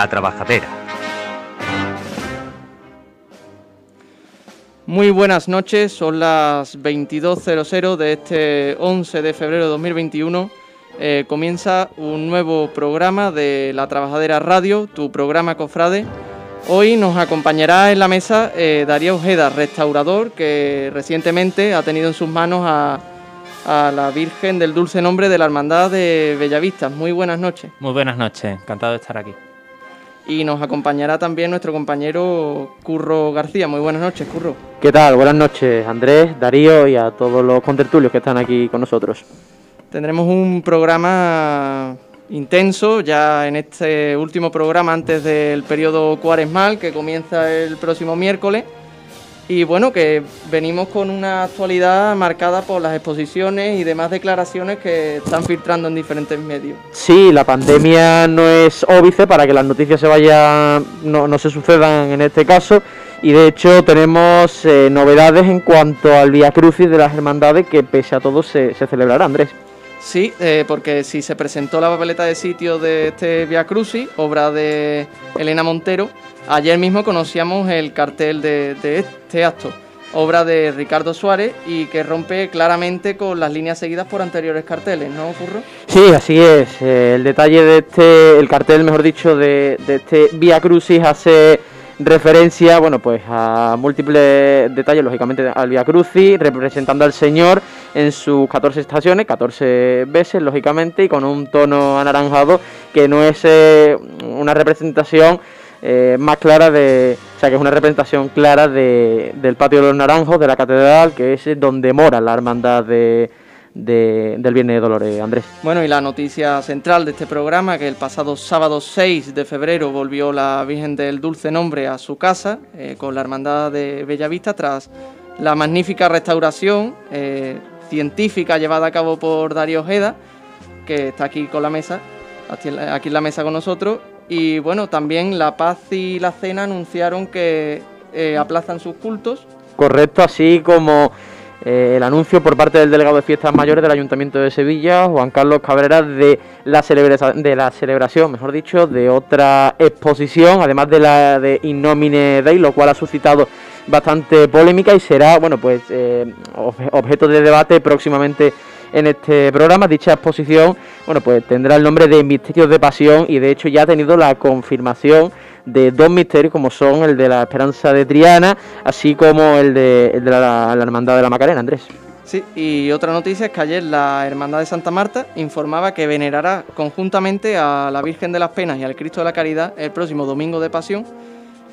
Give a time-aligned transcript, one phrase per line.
[0.00, 0.66] La Trabajadera.
[4.86, 10.50] Muy buenas noches, son las 22.00 de este 11 de febrero de 2021.
[10.98, 16.06] Eh, comienza un nuevo programa de La Trabajadera Radio, tu programa Cofrade.
[16.68, 22.14] Hoy nos acompañará en la mesa eh, Darío Ojeda, restaurador que recientemente ha tenido en
[22.14, 23.00] sus manos a,
[23.66, 26.88] a la Virgen del Dulce Nombre de la Hermandad de Bellavista.
[26.88, 27.70] Muy buenas noches.
[27.80, 29.34] Muy buenas noches, encantado de estar aquí.
[30.30, 33.66] Y nos acompañará también nuestro compañero Curro García.
[33.66, 34.54] Muy buenas noches, Curro.
[34.80, 35.16] ¿Qué tal?
[35.16, 39.24] Buenas noches, Andrés, Darío y a todos los contertulios que están aquí con nosotros.
[39.90, 41.96] Tendremos un programa
[42.28, 48.62] intenso ya en este último programa antes del periodo cuaresmal que comienza el próximo miércoles.
[49.50, 55.16] Y bueno, que venimos con una actualidad marcada por las exposiciones y demás declaraciones que
[55.16, 56.78] están filtrando en diferentes medios.
[56.92, 61.50] Sí, la pandemia no es óbice para que las noticias se vayan, no, no se
[61.50, 62.80] sucedan en este caso.
[63.22, 67.82] Y de hecho tenemos eh, novedades en cuanto al Vía Crucis de las hermandades que
[67.82, 69.48] pese a todo se, se celebrará, Andrés.
[70.00, 74.50] Sí, eh, porque si se presentó la papeleta de sitio de este Via Crucis, obra
[74.50, 75.06] de
[75.38, 76.08] Elena Montero,
[76.48, 79.72] ayer mismo conocíamos el cartel de, este acto,
[80.14, 85.10] obra de Ricardo Suárez y que rompe claramente con las líneas seguidas por anteriores carteles,
[85.10, 85.62] ¿no, Curro?
[85.86, 86.80] Sí, así es.
[86.80, 91.60] Eh, el detalle de este, el cartel, mejor dicho, de, de este Via Crucis hace
[92.04, 97.62] referencia, bueno, pues a múltiples detalles, lógicamente al Via Crucis, representando al Señor
[97.94, 102.60] en sus 14 estaciones, 14 veces, lógicamente, y con un tono anaranjado
[102.92, 105.40] que no es eh, una representación
[105.82, 109.88] eh, más clara de, o sea, que es una representación clara de, del patio de
[109.88, 113.30] los naranjos, de la catedral, que es donde mora la hermandad de,
[113.74, 115.44] de- del Viernes de Dolores, Andrés.
[115.62, 119.90] Bueno, y la noticia central de este programa, que el pasado sábado 6 de febrero
[119.90, 124.54] volvió la Virgen del Dulce Nombre a su casa eh, con la Hermandad de Bellavista
[124.54, 124.90] tras
[125.38, 130.14] la magnífica restauración eh, científica llevada a cabo por Darío Ojeda,
[130.86, 132.00] que está aquí con la mesa,
[132.48, 132.68] aquí
[133.08, 134.00] en la- mesa con nosotros.
[134.28, 137.82] Y bueno, también La Paz y la Cena anunciaron que
[138.12, 141.10] eh, aplazan sus cultos Correcto, así como
[141.64, 145.30] eh, el anuncio por parte del delegado de Fiestas Mayores del Ayuntamiento de Sevilla, Juan
[145.30, 151.00] Carlos Cabrera, de la, celebra- de la celebración, mejor dicho, de otra exposición, además de
[151.00, 153.48] la de Innomine Day, lo cual ha suscitado
[153.86, 158.52] bastante polémica y será, bueno, pues eh, obje- objeto de debate próximamente
[158.92, 159.86] en este programa.
[159.86, 163.82] Dicha exposición, bueno, pues tendrá el nombre de Misterios de Pasión y de hecho ya
[163.82, 165.30] ha tenido la confirmación
[165.64, 170.20] de dos misterios como son el de la Esperanza de Triana, así como el de,
[170.24, 171.82] la, la Hermandad de la Macarena, Andrés.
[172.24, 176.64] Sí, y otra noticia es que ayer la Hermandad de Santa Marta informaba que venerará
[176.74, 180.24] conjuntamente a la Virgen de las Penas y al Cristo de la Caridad el próximo
[180.26, 181.04] domingo de Pasión,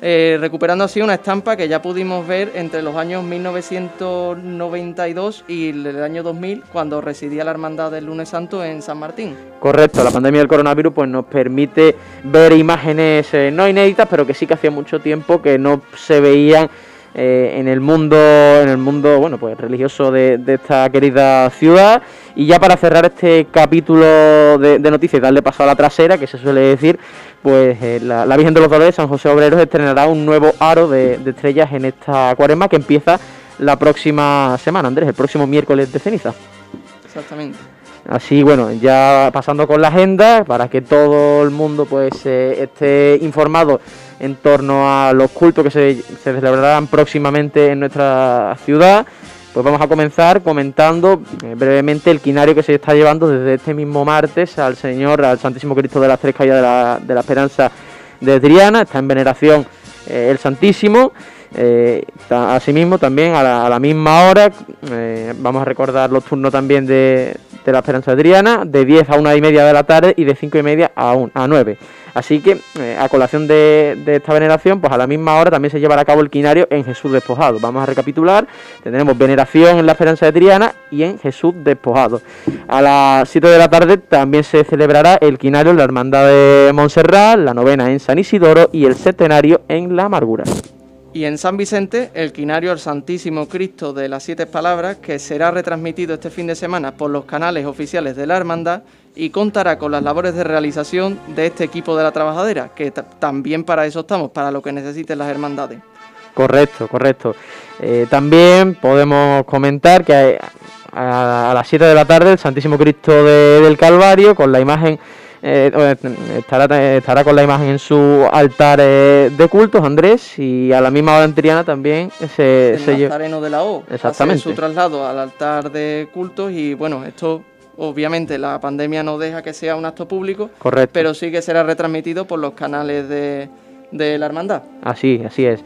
[0.00, 6.00] eh, recuperando así una estampa que ya pudimos ver entre los años 1992 y el
[6.02, 9.34] año 2000, cuando residía la Hermandad del Lunes Santo en San Martín.
[9.58, 14.34] Correcto, la pandemia del coronavirus pues nos permite ver imágenes eh, no inéditas, pero que
[14.34, 16.70] sí que hacía mucho tiempo que no se veían
[17.14, 22.02] eh, en el mundo, en el mundo, bueno, pues religioso de, esta querida ciudad.
[22.36, 26.18] Y ya para cerrar este capítulo de, de noticias y darle paso a la trasera,
[26.18, 27.00] que se suele decir,
[27.42, 30.88] pues eh, la, la Virgen de los Dolores, San José Obreros, estrenará un nuevo aro
[30.88, 33.18] de, de estrellas en esta cuaresma que empieza
[33.58, 36.34] la próxima semana, Andrés, el próximo miércoles de ceniza.
[37.04, 37.58] Exactamente.
[38.08, 43.18] Así, bueno, ya pasando con la agenda, para que todo el mundo pues eh, esté
[43.20, 43.80] informado
[44.18, 49.04] en torno a los cultos que se, se celebrarán próximamente en nuestra ciudad,
[49.52, 53.74] pues vamos a comenzar comentando eh, brevemente el quinario que se está llevando desde este
[53.74, 57.20] mismo martes al Señor, al Santísimo Cristo de las Tres Calles de la, de la
[57.20, 57.70] Esperanza
[58.20, 59.66] de Triana, está en veneración
[60.06, 61.12] eh, el Santísimo.
[61.54, 64.52] Eh, asimismo, también a la, misma hora,
[65.38, 67.34] vamos a recordar los turnos también de,
[67.68, 70.24] de la Esperanza de Triana, de 10 a 1 y media de la tarde y
[70.24, 71.78] de 5 y media a, un- a 9.
[72.14, 75.70] Así que, eh, a colación de, de esta veneración, pues a la misma hora también
[75.70, 77.60] se llevará a cabo el quinario en Jesús despojado.
[77.60, 78.46] Vamos a recapitular,
[78.82, 82.20] tendremos veneración en la Esperanza de Triana y en Jesús despojado.
[82.66, 86.70] A las 7 de la tarde también se celebrará el quinario en la Hermandad de
[86.74, 90.44] Montserrat, la novena en San Isidoro y el centenario en la Amargura.
[91.14, 95.50] Y en San Vicente, el quinario al Santísimo Cristo de las Siete Palabras, que será
[95.50, 98.82] retransmitido este fin de semana por los canales oficiales de la Hermandad
[99.16, 103.02] y contará con las labores de realización de este equipo de la trabajadera, que ta-
[103.02, 105.80] también para eso estamos, para lo que necesiten las hermandades.
[106.34, 107.34] Correcto, correcto.
[107.80, 110.38] Eh, también podemos comentar que
[110.92, 114.60] a, a las 7 de la tarde el Santísimo Cristo de- del Calvario, con la
[114.60, 115.00] imagen
[115.42, 115.96] eh,
[116.38, 121.16] estará, estará con la imagen en su altar de cultos, Andrés, y a la misma
[121.16, 123.84] hora en Triana también se, el se de la O.
[123.90, 124.42] Exactamente.
[124.42, 127.42] su traslado al altar de cultos y bueno, esto
[127.78, 130.90] obviamente la pandemia no deja que sea un acto público, Correcto.
[130.92, 133.48] pero sí que será retransmitido por los canales de,
[133.92, 134.62] de la hermandad.
[134.82, 135.60] Así, así es.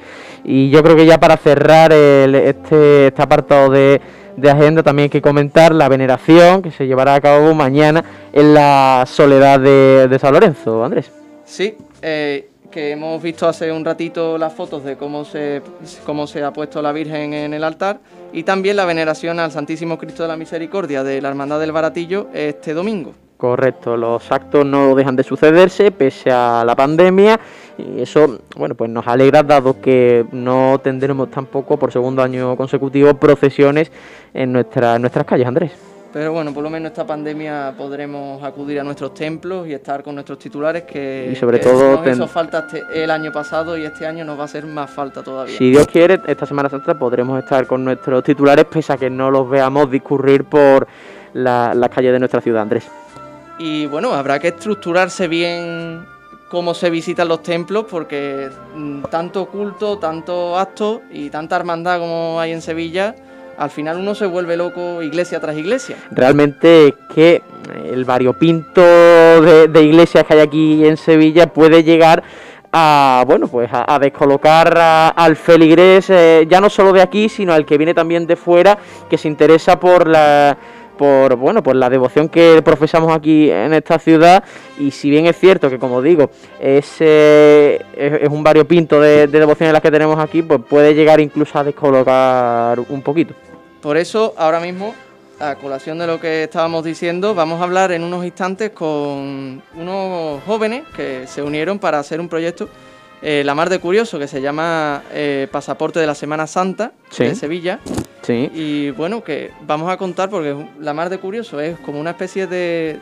[0.45, 4.01] Y yo creo que ya para cerrar este, este apartado de
[4.37, 8.55] de agenda también hay que comentar la veneración que se llevará a cabo mañana en
[8.55, 11.11] la soledad de, San Lorenzo, Andrés.
[11.45, 15.63] Sí, eh, que hemos visto hace un ratito las fotos de cómo se,
[16.05, 18.01] cómo se ha puesto la Virgen en el altar
[18.33, 22.29] y también la veneración al Santísimo Cristo de la Misericordia de la Hermandad del Baratillo
[22.33, 23.13] este domingo.
[23.37, 27.41] Correcto, los actos no dejan de sucederse pese a la pandemia
[27.79, 33.15] y eso, bueno, pues nos alegra dado que no tendremos tampoco por segundo año consecutivo
[33.15, 33.91] procesiones
[34.35, 35.73] en, nuestra, nuestras calles, Andrés.
[36.13, 40.15] Pero bueno, por lo menos esta pandemia podremos acudir a nuestros templos y estar con
[40.15, 44.07] nuestros titulares que, y sobre todo nos hizo falta este, el año pasado y este
[44.07, 45.57] año nos va a hacer más falta todavía.
[45.57, 49.31] Si Dios quiere, esta Semana Santa podremos estar con nuestros titulares pese a que no
[49.31, 50.87] los veamos discurrir por
[51.33, 52.87] las calles de nuestra ciudad, Andrés.
[53.59, 56.05] Y bueno, habrá que estructurarse bien
[56.53, 62.39] cómo se visitan los templos, porque mm, tanto culto, tanto acto y tanta hermandad como
[62.39, 63.15] hay en Sevilla,
[63.57, 65.97] al final uno se vuelve loco iglesia tras iglesia.
[66.11, 67.43] Realmente es que
[67.91, 72.23] el variopinto de, de iglesias que hay aquí en Sevilla puede llegar
[72.71, 74.79] a bueno pues a, descolocar
[75.15, 78.79] al feligrés eh, ya no solo de aquí sino al que viene también de fuera
[79.11, 80.57] que se interesa por la
[81.03, 84.45] por bueno por la devoción que profesamos aquí en esta ciudad.
[84.79, 89.73] Y si bien es cierto que como digo es, es, un variopinto de, de devociones
[89.73, 93.35] las que tenemos aquí pues puede llegar incluso a descolocar un poquito.
[93.81, 94.95] Por eso ahora mismo
[95.41, 100.41] a colación de lo que estábamos diciendo vamos a hablar en unos instantes con unos
[100.47, 102.69] jóvenes que se unieron para hacer un proyecto
[103.23, 107.35] eh, la mar de curioso que se llama eh, Pasaporte de la Semana Santa de
[107.35, 107.81] Sevilla
[108.23, 108.51] Sí.
[108.55, 112.47] Y bueno, que vamos a contar porque la mar de curioso es como una especie
[112.47, 113.01] de,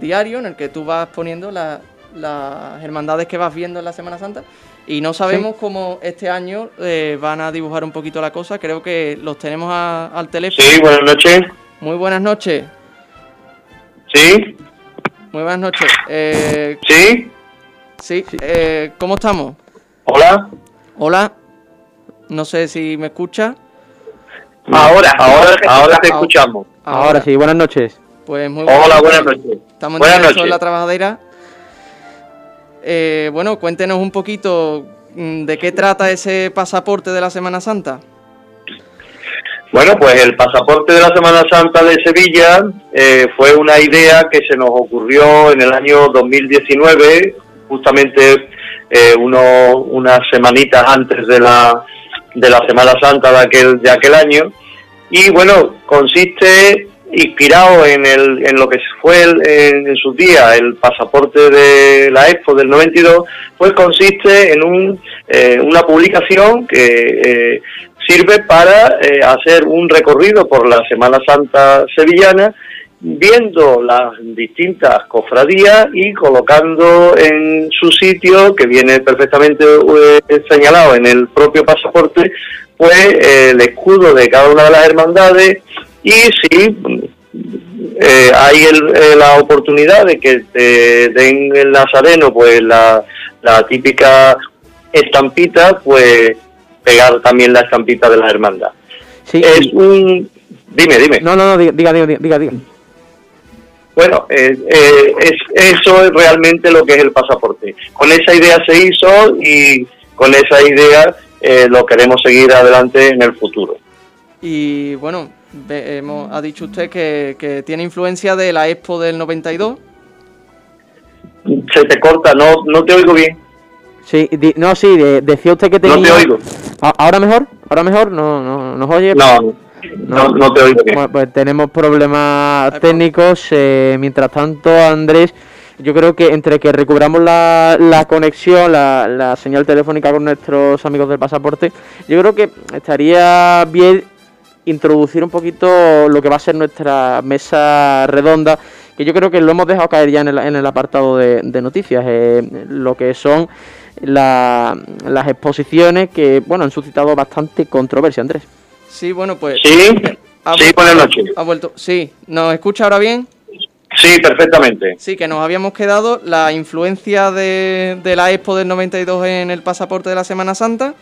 [0.00, 4.18] diario en el que tú vas poniendo las hermandades que vas viendo en la Semana
[4.18, 4.42] Santa
[4.86, 8.58] y no sabemos cómo este año eh, van a dibujar un poquito la cosa.
[8.58, 10.68] Creo que los tenemos al teléfono.
[10.68, 11.40] Sí, buenas noches.
[11.80, 12.64] Muy buenas noches.
[14.14, 14.56] Sí.
[15.32, 15.92] Muy buenas noches.
[16.08, 17.30] Eh, sí.
[18.00, 18.24] Sí.
[18.40, 19.54] Eh, ¿Cómo estamos?
[20.04, 20.48] Hola.
[20.98, 21.32] Hola.
[22.28, 23.54] No sé si me escucha.
[24.72, 26.66] Ahora, ahora, ahora te escuchamos.
[26.84, 28.00] Ahora, sí, buenas noches.
[28.24, 29.58] Pues muy buenas Hola, buenas noches.
[29.72, 30.42] Estamos buenas noches.
[30.42, 31.20] en la trabajadera.
[32.82, 38.00] Eh, bueno, cuéntenos un poquito mm, de qué trata ese pasaporte de la Semana Santa.
[39.72, 44.40] Bueno, pues el pasaporte de la Semana Santa de Sevilla eh, fue una idea que
[44.48, 47.36] se nos ocurrió en el año 2019,
[47.68, 48.48] justamente
[48.90, 51.84] eh, uno, unas semanitas antes de la,
[52.34, 54.52] de la Semana Santa de aquel, de aquel año.
[55.10, 61.50] Y bueno, consiste, inspirado en, el, en lo que fue en, sus días el pasaporte
[61.50, 63.24] de la Expo del 92,
[63.56, 67.62] pues consiste en un, eh, una publicación que eh,
[68.06, 72.54] sirve para eh, hacer un recorrido por la Semana Santa sevillana
[73.00, 81.06] viendo las distintas cofradías y colocando en su sitio, que viene perfectamente eh, señalado en
[81.06, 82.32] el propio pasaporte,
[82.76, 85.62] pues el escudo de cada una de las hermandades
[86.02, 86.76] y si
[88.00, 93.04] eh, hay eh, la oportunidad de que te den el nazareno pues la,
[93.42, 94.36] la típica
[94.92, 96.32] estampita, pues
[96.82, 98.70] pegar también la estampita de la hermandad.
[99.24, 100.30] Sí, es un...
[100.68, 101.20] Dime, dime.
[101.20, 102.38] No, no, no, diga, diga, diga.
[102.38, 102.52] diga.
[103.96, 107.74] Bueno, eh, eh, es, eso es realmente lo que es el pasaporte.
[107.94, 113.22] Con esa idea se hizo y con esa idea eh, lo queremos seguir adelante en
[113.22, 113.78] el futuro.
[114.42, 115.30] Y bueno,
[115.70, 119.78] hemos, ha dicho usted que, tiene influencia de la Expo del 92.
[121.72, 123.38] Se te corta, no, no te oigo bien.
[124.04, 125.96] Sí, no, sí, decía usted que tenía...
[125.96, 126.38] No te oigo.
[126.80, 127.46] ¿Ahora mejor?
[127.70, 128.12] ¿Ahora mejor?
[128.12, 129.14] ¿No, no, ¿Nos oye?
[129.14, 129.54] No,
[129.96, 131.08] no, no te oigo bien.
[131.10, 133.46] pues tenemos problemas técnicos.
[133.50, 135.34] Eh, mientras tanto, Andrés,
[135.78, 140.84] yo creo que entre que recuperamos la, la conexión, la, la, señal telefónica con nuestros
[140.86, 141.72] amigos del pasaporte,
[142.08, 144.04] yo creo que estaría bien
[144.64, 148.58] introducir un poquito lo que va a ser nuestra mesa redonda,
[148.96, 151.62] que yo creo que lo hemos dejado caer ya en el, en el apartado de,
[151.62, 153.48] noticias, eh, lo que son
[154.02, 154.76] las
[155.26, 158.42] exposiciones que bueno han suscitado bastante controversia, Andrés.
[158.96, 159.58] Sí, bueno, pues.
[159.62, 161.26] Sí, sí, buenas noches.
[161.36, 161.72] Ha vuelto.
[161.74, 163.28] Sí, ¿nos escucha ahora bien?
[163.94, 164.94] Sí, perfectamente.
[164.98, 169.62] Sí, que nos habíamos quedado la influencia de, de la Expo del 92 en el
[169.62, 170.94] pasaporte de la Semana Santa.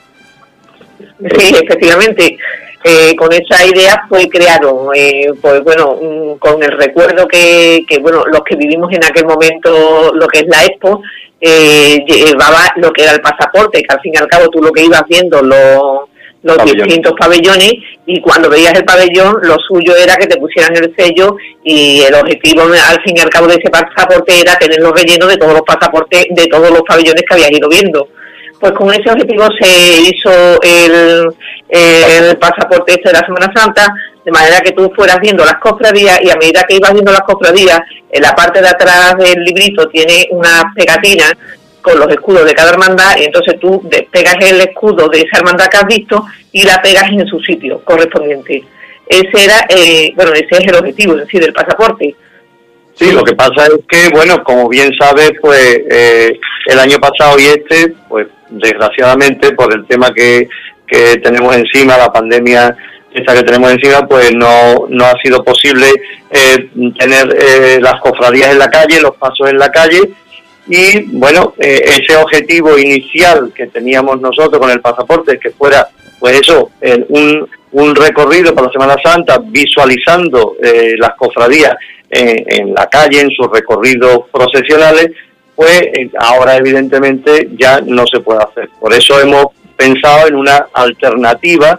[0.99, 2.37] Sí, efectivamente.
[2.83, 7.99] Eh, con esa idea fue creado, eh, pues bueno, mm, con el recuerdo que, que,
[7.99, 11.01] bueno, los que vivimos en aquel momento lo que es la Expo,
[11.41, 14.73] eh, llevaba lo que era el pasaporte, que al fin y al cabo tú lo
[14.73, 16.09] que ibas viendo, los
[16.45, 17.73] los distintos pabellones
[18.07, 22.15] y cuando veías el pabellón lo suyo era que te pusieran el sello y el
[22.15, 25.63] objetivo al fin y al cabo de ese pasaporte era tenerlo relleno de todos los
[25.63, 28.09] pasaportes de todos los pabellones que habías ido viendo.
[28.61, 31.35] Pues con ese objetivo se hizo el,
[31.71, 33.93] el pasaporte este de la Semana Santa,
[34.25, 37.23] de manera que tú fueras viendo las cofradías y a medida que ibas viendo las
[37.23, 37.81] cofradías,
[38.13, 41.33] en la parte de atrás del librito tiene una pegatina
[41.85, 45.67] con los escudos de cada hermandad y entonces tú pegas el escudo de esa hermandad
[45.67, 48.65] que has visto y la pegas en su sitio correspondiente.
[49.07, 52.15] Ese era, eh, bueno, ese es el objetivo en sí del pasaporte.
[52.95, 57.39] Sí, lo que pasa es que, bueno, como bien sabes, pues eh, el año pasado
[57.39, 60.49] y este, pues desgraciadamente por el tema que,
[60.87, 62.75] que tenemos encima, la pandemia
[63.13, 65.87] esta que tenemos encima, pues no, no ha sido posible
[66.31, 70.15] eh, tener las cofradías en la calle, los pasos en la calle,
[70.67, 76.41] y bueno, eh, ese objetivo inicial que teníamos nosotros con el pasaporte, que fuera, pues
[76.41, 76.71] eso,
[77.09, 81.75] un, un recorrido para la Semana Santa, visualizando eh, las cofradías
[82.11, 85.11] en, la calle, en sus recorridos procesionales,
[85.55, 88.69] pues eh, ahora evidentemente ya no se puede hacer.
[88.81, 91.79] Por eso hemos pensado en una alternativa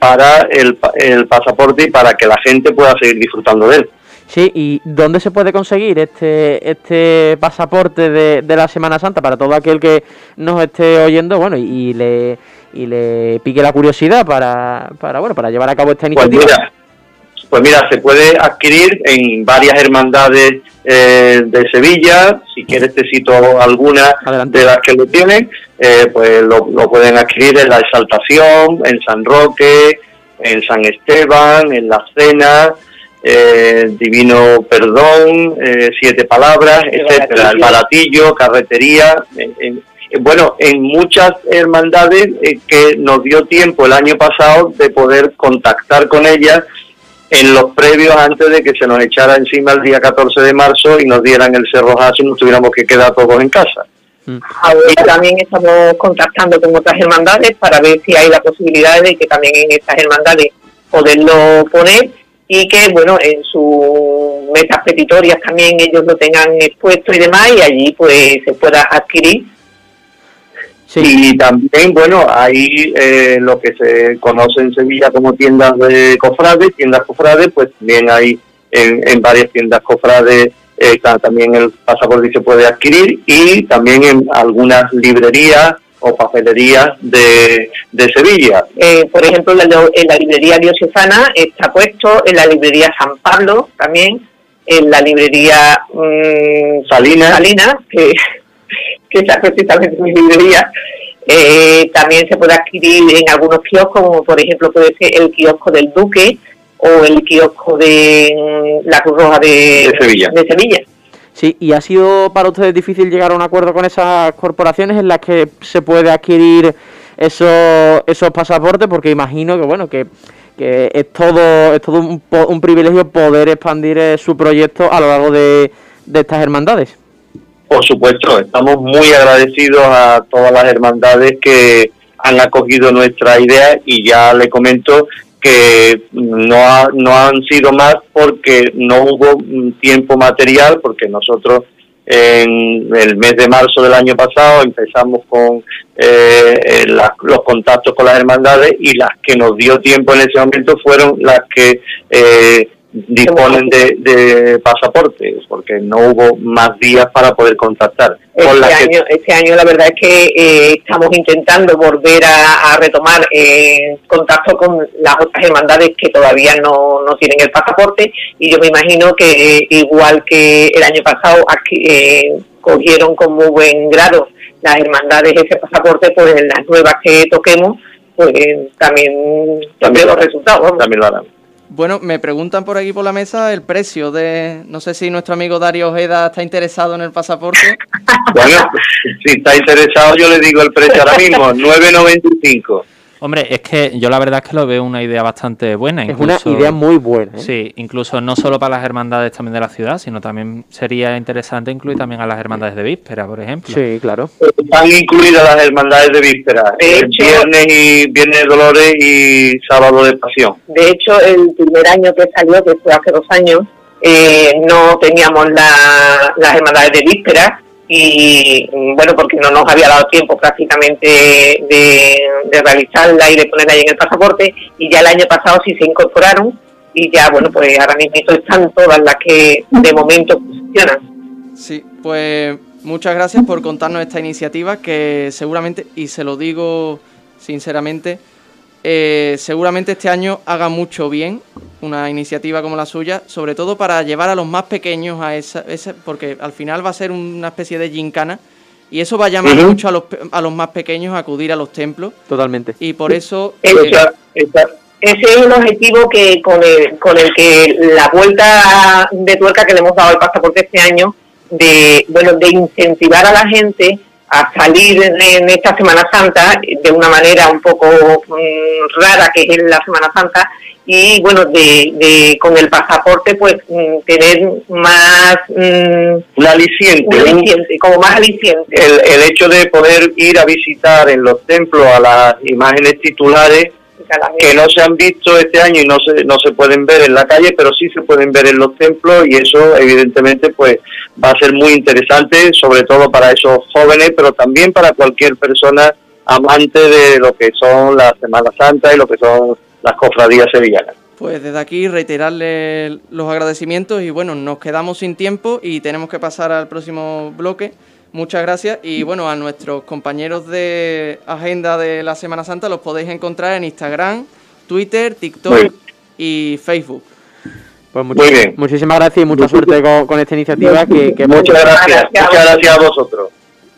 [0.00, 3.90] para el, el pasaporte y para que la gente pueda seguir disfrutando de él.
[4.30, 9.36] Sí, ¿y dónde se puede conseguir este este pasaporte de, de la Semana Santa para
[9.36, 10.04] todo aquel que
[10.36, 12.38] nos esté oyendo, bueno, y, le
[12.72, 16.70] y le pique la curiosidad para, para bueno, para llevar a cabo esta pues iniciativa?
[17.48, 22.40] Pues mira, se puede adquirir en varias hermandades eh, de Sevilla.
[22.54, 24.14] Si quieres te cito algunas
[24.46, 29.00] de las que lo tienen, eh, pues lo, lo pueden adquirir en la Exaltación, en
[29.00, 29.98] San Roque,
[30.38, 32.72] en San Esteban, en la Cena,
[33.22, 39.24] eh, Divino Perdón, eh, Siete Palabras, etcétera, el Baratillo, Carretería,
[40.18, 46.08] bueno, en muchas hermandades eh, que nos dio tiempo el año pasado de poder contactar
[46.08, 46.64] con ellas
[47.30, 50.98] en los previos antes de que se nos echara encima el día 14 de marzo
[50.98, 53.84] y nos dieran el Cerro y nos tuviéramos que quedar todos en casa.
[54.26, 54.38] Mm.
[54.62, 59.26] Ahora también estamos contactando con otras hermandades para ver si hay la posibilidad de que
[59.26, 60.48] también en estas hermandades
[60.90, 62.10] poderlo poner
[62.52, 67.62] y que, bueno, en sus metas petitorias también ellos lo tengan expuesto y demás y
[67.62, 69.44] allí pues se pueda adquirir.
[70.96, 76.74] Y también, bueno, hay eh, lo que se conoce en Sevilla como tiendas de cofrades,
[76.74, 78.36] tiendas cofrades, pues también hay
[78.72, 84.92] en, varias tiendas cofrades eh, también el pasaporte se puede adquirir y también en algunas
[84.92, 88.64] librerías o papelerías de, de Sevilla.
[88.76, 94.26] Eh, por ejemplo, en la, librería diocesana está puesto, en la librería San Pablo también,
[94.66, 98.12] en la librería mm, Salina, Salina que,
[99.08, 100.70] que está precisamente mi librería.
[101.26, 105.70] Eh, también se puede adquirir en algunos kioscos, como por ejemplo puede ser el kiosco
[105.70, 106.38] del Duque
[106.78, 109.92] o el kiosco de mm, la Cruz Roja de,
[110.32, 110.80] De Sevilla.
[111.40, 115.08] Sí, y ha sido para ustedes difícil llegar a un acuerdo con esas corporaciones en
[115.08, 116.74] las que se puede adquirir
[117.16, 120.06] esos, esos pasaportes, porque imagino que bueno que,
[120.58, 125.06] que es todo es todo un, un privilegio poder expandir eh, su proyecto a lo
[125.06, 125.72] largo de,
[126.04, 126.94] de estas hermandades.
[127.68, 134.06] Por supuesto, estamos muy agradecidos a todas las hermandades que han acogido nuestra idea y
[134.06, 135.08] ya le comento
[135.40, 139.42] que no, no han sido más porque no hubo
[139.80, 141.64] tiempo material, porque nosotros
[142.06, 145.62] en el mes de marzo del año pasado empezamos con
[145.96, 150.76] eh, los contactos con las hermandades y las que nos dio tiempo en ese momento
[150.82, 151.80] fueron las que
[152.10, 158.18] eh, disponen de, de pasaporte, porque no hubo más días para poder contactar.
[158.34, 163.98] Este, año, este año la verdad es que eh, estamos intentando volver a, retomar eh,
[164.06, 168.68] contacto con las otras hermandades que todavía no, no tienen el pasaporte y yo me
[168.68, 174.28] imagino que eh, igual que el año pasado aquí, eh, cogieron con muy buen grado
[174.62, 177.78] las hermandades ese pasaporte, pues en las nuevas que toquemos,
[178.16, 178.32] pues
[178.78, 180.76] también, también los resultados.
[180.76, 181.39] También lo harán.
[181.72, 184.64] Bueno, me preguntan por aquí por la mesa el precio de...
[184.66, 187.78] No sé si nuestro amigo Dario Ojeda está interesado en el pasaporte.
[188.34, 188.68] Bueno,
[189.24, 192.82] si está interesado yo le digo el precio ahora mismo, 9.95.
[193.22, 196.04] Hombre, es que yo la verdad es que lo veo una idea bastante buena.
[196.04, 197.32] Es una idea muy buena.
[197.36, 197.40] ¿eh?
[197.40, 201.70] Sí, incluso no solo para las hermandades también de la ciudad, sino también sería interesante
[201.70, 203.74] incluir también a las hermandades de víspera, por ejemplo.
[203.74, 204.30] Sí, claro.
[204.40, 209.52] Están incluidas las hermandades de víspera, De el hecho- viernes y viernes de Dolores y
[209.68, 210.54] sábado de Pasión.
[210.68, 213.60] De hecho, el primer año que salió, que fue hace dos años,
[214.02, 217.50] eh, no teníamos la- las hermandades de vísperas
[217.92, 221.08] y, bueno, porque no nos había dado tiempo prácticamente
[221.68, 222.22] de,
[222.64, 226.56] realizarla y de ponerla en el pasaporte y ya el año pasado sí se incorporaron
[226.94, 231.52] y ya, bueno, pues ahora mismo están todas las que de momento funcionan.
[231.56, 237.00] Sí, pues muchas gracias por contarnos esta iniciativa que seguramente, y se lo digo
[237.40, 238.20] sinceramente,
[238.82, 241.40] eh, seguramente este año haga mucho bien
[241.82, 245.64] una iniciativa como la suya, sobre todo para llevar a los más pequeños a esa,
[245.68, 248.38] esa porque al final va a ser una especie de gincana
[248.90, 251.52] y eso va a llamar mucho a los, pe- a los más pequeños a acudir
[251.52, 252.74] a los templos Totalmente.
[252.80, 253.54] y por eso...
[253.62, 254.12] Eh, esa-
[255.00, 259.72] Ese es un objetivo que con el, con el que la vuelta de tuerca que
[259.72, 261.14] le hemos dado al pasaporte este año,
[261.50, 263.98] de bueno de incentivar a la gente
[264.30, 267.86] a salir en, esta Semana Santa de una manera un poco
[268.28, 270.48] mm, rara que es la Semana Santa
[270.86, 277.28] y bueno de, de con el pasaporte pues mm, tener más mm, un aliciente, un-
[277.28, 278.74] aliciente, como más aliciente.
[278.74, 283.72] el, el hecho de poder ir a visitar en los templos a las imágenes titulares
[284.38, 287.14] que no se han visto este año y no se, no se pueden ver en
[287.14, 290.78] la calle, pero sí se pueden ver en los templos y eso evidentemente pues
[291.22, 295.94] va a ser muy interesante, sobre todo para esos jóvenes, pero también para cualquier persona
[296.26, 300.94] amante de lo que son la Semana Santa y lo que son las cofradías sevillanas.
[301.18, 306.18] Pues desde aquí reiterarle los agradecimientos y bueno, nos quedamos sin tiempo y tenemos que
[306.18, 307.72] pasar al próximo bloque.
[308.12, 313.08] Muchas gracias y bueno, a nuestros compañeros de agenda de la Semana Santa los podéis
[313.08, 314.24] encontrar en Instagram,
[314.66, 315.72] Twitter, TikTok
[316.18, 317.04] y Facebook.
[317.92, 318.54] Pues muchi- Muy bien.
[318.56, 322.24] Muchísimas gracias y mucha suerte con, con esta iniciativa que, que Muchas gracias, Gracias.
[322.24, 323.28] muchas gracias a vosotros.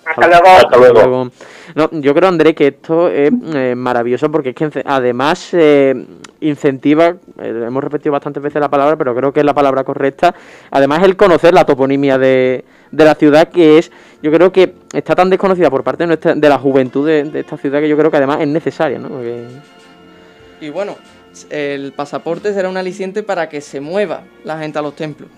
[0.04, 0.46] Hasta luego.
[0.48, 0.94] Hasta luego.
[0.94, 1.30] Luego-
[1.74, 5.94] No, yo creo, André, que esto es eh, maravilloso porque es que además eh,
[6.40, 10.34] incentiva, eh, hemos repetido bastantes veces la palabra, pero creo que es la palabra correcta,
[10.70, 13.90] además el conocer la toponimia de, de la ciudad, que es,
[14.22, 17.56] yo creo que está tan desconocida por parte de, nuestra, de la juventud de, esta
[17.56, 19.10] ciudad que yo creo que además es necesaria, ¿no?
[20.60, 20.96] Y bueno,
[21.50, 25.28] el pasaporte será un aliciente para que se mueva la gente a los templos.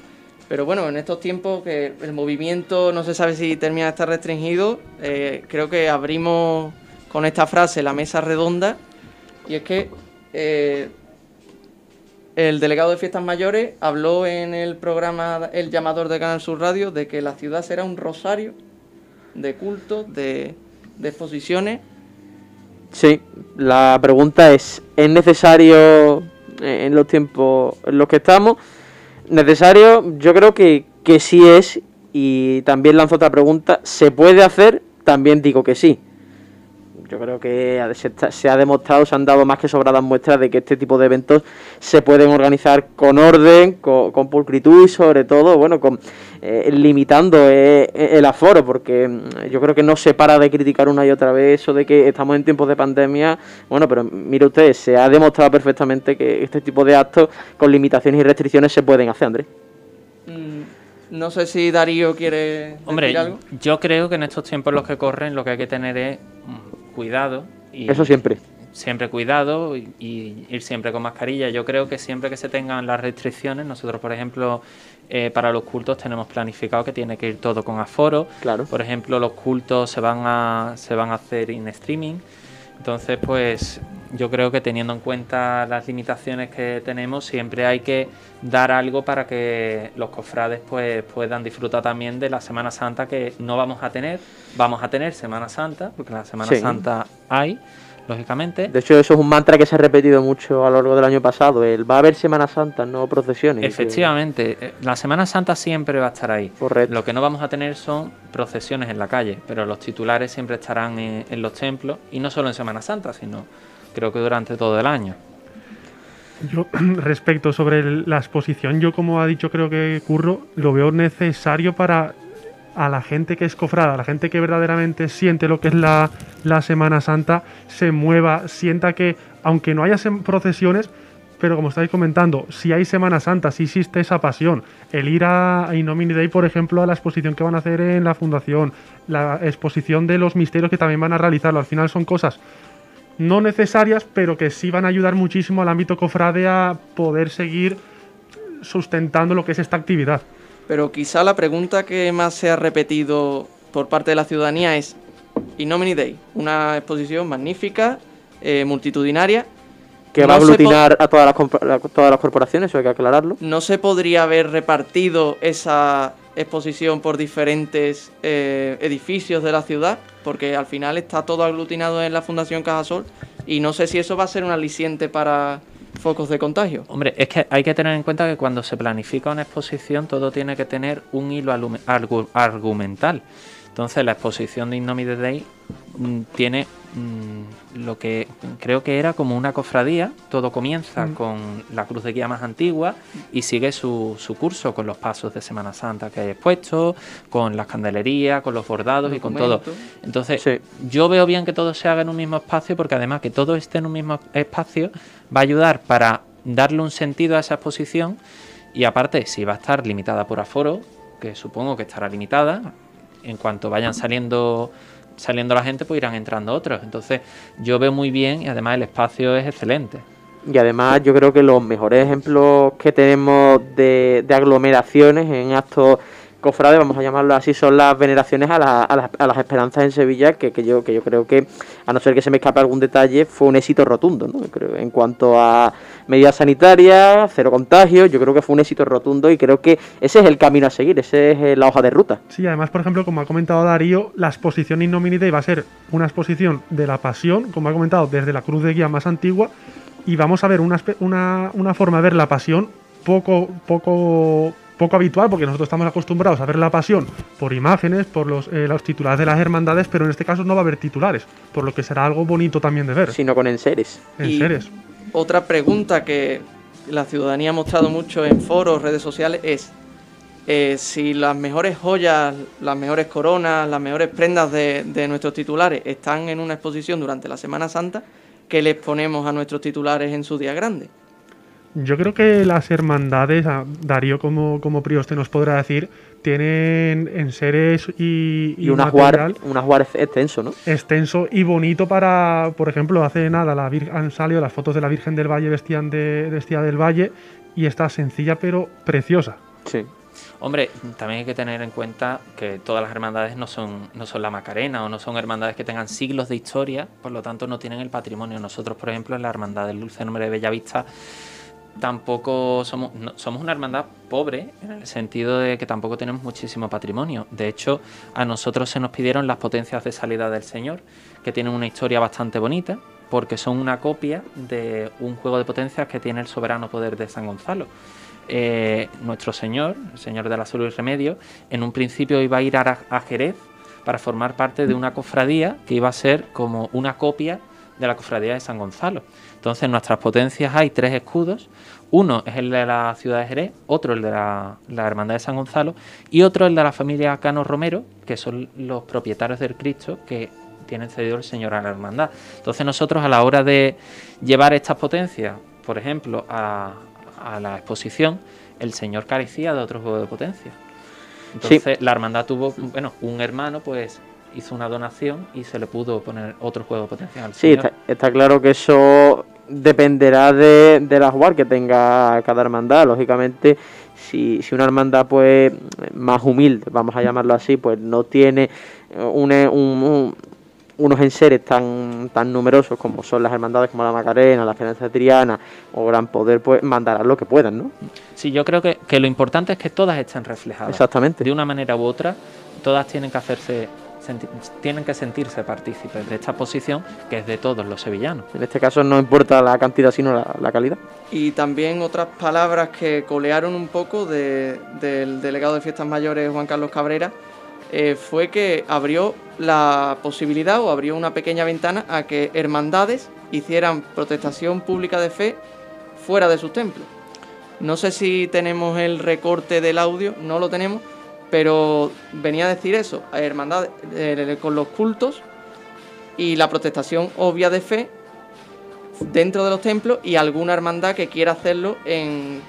[0.49, 4.09] Pero bueno, en estos tiempos que el movimiento no se sabe si termina de estar
[4.09, 6.75] restringido, eh, creo que abrimos
[7.11, 8.77] con esta frase la mesa redonda.
[9.49, 9.89] Y es que
[10.33, 10.89] eh,
[12.37, 16.91] el delegado de Fiestas Mayores habló en el programa El Llamador de Canal Sur Radio
[16.91, 18.55] de que la ciudad será un rosario
[19.35, 20.55] de cultos, de,
[20.99, 21.81] de exposiciones
[22.95, 23.21] Sí,
[23.57, 26.23] la pregunta es, ¿es necesario
[26.63, 28.57] en los tiempos en los que estamos?
[29.29, 31.81] Necesario, yo creo que, que sí es,
[32.13, 34.81] y también lanzo otra pregunta, ¿se puede hacer?
[35.03, 35.99] También digo que sí.
[37.15, 37.81] Yo creo que
[38.31, 41.07] se, ha demostrado, se han dado más que sobradas muestras de que este tipo de
[41.07, 41.45] eventos
[41.79, 46.01] se pueden organizar con orden, con, con pulcritud y sobre todo, bueno, con
[46.43, 50.89] eh, limitando eh, el aforo, porque mm, yo creo que no se para de criticar
[50.89, 53.39] una y otra vez eso de que estamos en tiempos de pandemia.
[53.69, 58.21] Bueno, pero mire usted, se ha demostrado perfectamente que este tipo de actos con limitaciones
[58.23, 59.47] y restricciones se pueden hacer, Andrés.
[60.27, 63.39] Mm, No sé si Darío quiere Hombre, decir algo.
[63.61, 65.97] yo creo que en estos tiempos en los que corren lo que hay que tener
[65.97, 66.19] es
[66.95, 67.45] cuidado.
[67.73, 68.39] Y Eso siempre.
[68.73, 71.49] Siempre cuidado y, y ir siempre con mascarilla.
[71.51, 74.63] Yo creo que siempre que se tengan las restricciones, nosotros, por ejemplo,
[75.11, 78.27] eh, para los cultos tenemos planificado que tiene que ir todo con aforo.
[78.41, 78.65] Claro.
[78.65, 82.15] Por ejemplo, los cultos se van a, se van a hacer en streaming.
[82.79, 83.81] Entonces, pues
[84.17, 88.09] yo creo que teniendo en cuenta las limitaciones que tenemos, siempre hay que
[88.43, 93.35] dar algo para que los cofrades pues puedan disfrutar también de la Semana Santa que
[93.39, 94.21] no vamos a tener.
[94.57, 96.61] Vamos a tener Semana Santa, porque la Semana Sí.
[96.61, 97.59] Santa hay,
[98.07, 98.69] lógicamente.
[98.69, 101.05] De hecho, eso es un mantra que se ha repetido mucho a lo largo del
[101.05, 101.65] año pasado.
[101.65, 103.65] El va a haber Semana Santa, no procesiones.
[103.65, 106.51] Efectivamente, eh, la Semana Santa siempre va a estar ahí.
[106.51, 106.95] Correcto.
[106.95, 110.57] Lo que no vamos a tener son procesiones en la calle, pero los titulares siempre
[110.57, 113.47] estarán en, en los templos y no solo en Semana Santa, sino
[113.95, 115.15] creo que durante todo el año.
[116.53, 121.75] Yo, respecto sobre la exposición, yo como ha dicho creo que Curro, lo veo necesario
[121.75, 122.15] para
[122.75, 125.75] a la gente que es cofrada, a la gente que verdaderamente siente lo que es
[125.75, 126.11] la,
[126.43, 130.91] la Semana Santa, se mueva, sienta que, aunque no haya procesiones,
[131.41, 135.69] pero como estáis comentando, si hay Semana Santa, si existe esa pasión, el ir a,
[135.69, 138.73] a Innomini Day, por ejemplo, a la exposición que van a hacer en la fundación,
[139.07, 142.41] la exposición de los misterios que también van a realizarlo, al final son cosas
[143.19, 147.77] no necesarias, pero que sí van a ayudar muchísimo al ámbito cofrade a poder seguir
[148.63, 150.23] sustentando lo que es esta actividad.
[150.67, 154.97] Pero quizá la pregunta que más se ha repetido por parte de la ciudadanía es
[155.59, 157.99] Innomini Day, una exposición magnífica,
[158.41, 159.47] eh, multitudinaria.
[160.13, 163.37] Que va a aglutinar a todas las, todas las corporaciones, eso hay que aclararlo.
[163.41, 169.99] ¿No se podría haber repartido esa exposición por diferentes eh, edificios de la ciudad?
[170.23, 173.05] Porque al final está todo aglutinado en la Fundación Cajasol
[173.47, 175.61] y no sé si eso va a ser un aliciente para
[176.01, 176.85] focos de contagio.
[176.89, 180.31] Hombre, es que hay que tener en cuenta que cuando se planifica una exposición todo
[180.31, 181.53] tiene que tener un hilo
[182.35, 183.23] argumental.
[183.75, 185.45] Entonces la exposición de Innomide Day
[185.99, 188.29] mm, tiene mm, lo que
[188.61, 190.13] creo que era como una cofradía.
[190.29, 191.15] Todo comienza mm.
[191.15, 192.95] con la cruz de guía más antigua
[193.33, 196.95] y sigue su, su, curso con los pasos de Semana Santa que hay expuestos,
[197.29, 199.61] con las candelerías, con los bordados y con todo.
[200.05, 203.31] Entonces yo veo bien que todo se haga en un mismo espacio porque además que
[203.31, 204.93] todo esté en un mismo espacio
[205.37, 208.19] va a ayudar para darle un sentido a esa exposición
[208.73, 210.81] y aparte si va a estar limitada por aforo,
[211.21, 212.73] que supongo que estará limitada,
[213.25, 214.71] en cuanto vayan saliendo
[215.17, 216.81] saliendo la gente, pues irán entrando otros.
[216.83, 217.21] Entonces,
[217.61, 219.99] yo veo muy bien y además el espacio es excelente.
[220.53, 225.99] Y además yo creo que los mejores ejemplos que tenemos de, aglomeraciones en actos
[226.41, 230.85] cofrades, vamos a llamarlo así, son las veneraciones a, las, esperanzas en Sevilla, que, yo,
[230.85, 231.47] que yo creo que,
[231.87, 234.41] a no ser que se me escape algún detalle, fue un éxito rotundo, ¿no?
[234.51, 235.73] Creo, en cuanto a
[236.07, 240.21] medidas sanitarias, cero contagios, yo creo que fue un éxito rotundo y creo que ese
[240.21, 242.21] es el camino a seguir, ese es eh, la hoja de ruta.
[242.29, 246.05] Sí, además, por ejemplo, como ha comentado Darío, la exposición Innominite va a ser una
[246.05, 249.51] exposición de la pasión, como ha comentado, desde la cruz de guía más antigua,
[250.07, 252.69] y vamos a ver una, una, una forma de ver la pasión
[253.05, 257.07] poco, poco poco habitual porque nosotros estamos acostumbrados a ver la pasión
[257.39, 260.55] por imágenes, por los, eh, los titulares de las hermandades, pero en este caso no
[260.55, 263.13] va a haber titulares, por lo que será algo bonito también de ver.
[263.13, 264.01] Sino con enseres.
[264.19, 264.69] Enseres.
[265.13, 266.41] otra pregunta que
[266.89, 269.71] la ciudadanía ha mostrado mucho en foros, redes sociales, es
[270.47, 275.83] eh, si las mejores joyas, las mejores coronas, las mejores prendas de, de nuestros titulares
[275.85, 278.03] están en una exposición durante la Semana Santa,
[278.49, 280.89] ¿qué les ponemos a nuestros titulares en su día grande?
[281.75, 283.47] Yo creo que las hermandades,
[283.81, 285.89] Darío como, como prioste nos podrá decir,
[286.23, 289.35] tienen enseres y, y, y un ajuar,
[289.95, 290.55] extenso, ¿no?
[290.67, 294.89] Extenso y bonito para, por ejemplo, hace nada la han salido las fotos de la
[294.89, 297.13] Virgen del Valle vestían de, vestida del Valle
[297.57, 299.37] y está sencilla pero preciosa.
[299.67, 299.85] Sí.
[300.41, 304.23] Hombre, también hay que tener en cuenta que todas las hermandades no son, no son
[304.23, 307.59] la Macarena o no son hermandades que tengan siglos de historia, por lo tanto no
[307.59, 308.39] tienen el patrimonio.
[308.39, 310.87] Nosotros, por ejemplo, en la Hermandad del Dulce Nombre de Bellavista
[311.81, 317.27] tampoco somos, somos una hermandad pobre en el sentido de que tampoco tenemos muchísimo patrimonio.
[317.31, 317.81] De hecho,
[318.15, 320.81] a nosotros se nos pidieron las potencias de salida del Señor,
[321.23, 322.79] que tienen una historia bastante bonita,
[323.11, 327.09] porque son una copia de un juego de potencias que tiene el soberano poder de
[327.09, 327.67] San Gonzalo.
[328.29, 331.19] Eh, nuestro Señor, el Señor de la Salud y Remedio,
[331.51, 333.37] en un principio iba a ir a, a Jerez
[333.85, 337.41] para formar parte de una cofradía que iba a ser como una copia
[337.79, 339.03] de la cofradía de San Gonzalo.
[339.45, 341.51] Entonces, en nuestras potencias hay tres escudos.
[341.91, 345.37] Uno es el de la ciudad de Jerez, otro el de la, Hermandad de San
[345.37, 345.75] Gonzalo
[346.11, 350.31] y otro el de la familia Cano Romero, que son los propietarios del Cristo que
[350.65, 352.09] tienen cedido el Señor a la Hermandad.
[352.39, 353.77] Entonces, nosotros a la hora de
[354.25, 356.77] llevar estas potencias, por ejemplo, a,
[357.39, 358.21] la exposición,
[358.59, 360.53] el Señor carecía de otro juego de potencia.
[361.35, 364.01] Entonces, la Hermandad tuvo, bueno, un hermano, pues
[364.35, 367.33] hizo una donación y se le pudo poner otro juego potencial.
[367.35, 372.87] Sí, está, claro que eso dependerá de, de la jugar que tenga cada hermandad.
[372.87, 373.57] Lógicamente,
[373.95, 375.53] si, si una hermandad pues
[375.93, 378.51] más humilde, vamos a llamarlo así, pues no tiene
[378.97, 380.15] un,
[380.77, 385.39] unos enseres tan, tan numerosos como son las hermandades como la Macarena, la Esperanza Triana
[385.73, 387.71] o Gran Poder, pues mandarán lo que puedan, ¿no?
[388.15, 390.71] Sí, yo creo que, que lo importante es que todas estén reflejadas.
[390.71, 391.23] Exactamente.
[391.23, 392.17] De una manera u otra,
[392.63, 393.69] todas tienen que hacerse
[394.61, 398.27] tienen que sentirse partícipes de esta posición que es de todos los sevillanos.
[398.35, 400.79] En este caso no importa la cantidad sino la, calidad.
[401.11, 406.71] Y también otras palabras que colearon un poco del delegado de Fiestas Mayores Juan Carlos
[406.71, 407.13] Cabrera
[407.73, 413.83] eh, fue que abrió la posibilidad o abrió una pequeña ventana a que hermandades hicieran
[413.95, 415.37] protestación pública de fe
[416.07, 416.87] fuera de sus templos.
[417.61, 420.83] No sé si tenemos el recorte del audio, no lo tenemos,
[421.35, 425.21] pero venía a decir eso, a hermandad eh, con los cultos
[426.17, 427.91] y la protestación obvia de fe
[429.01, 432.41] dentro de los templos y alguna hermandad que quiera hacerlo en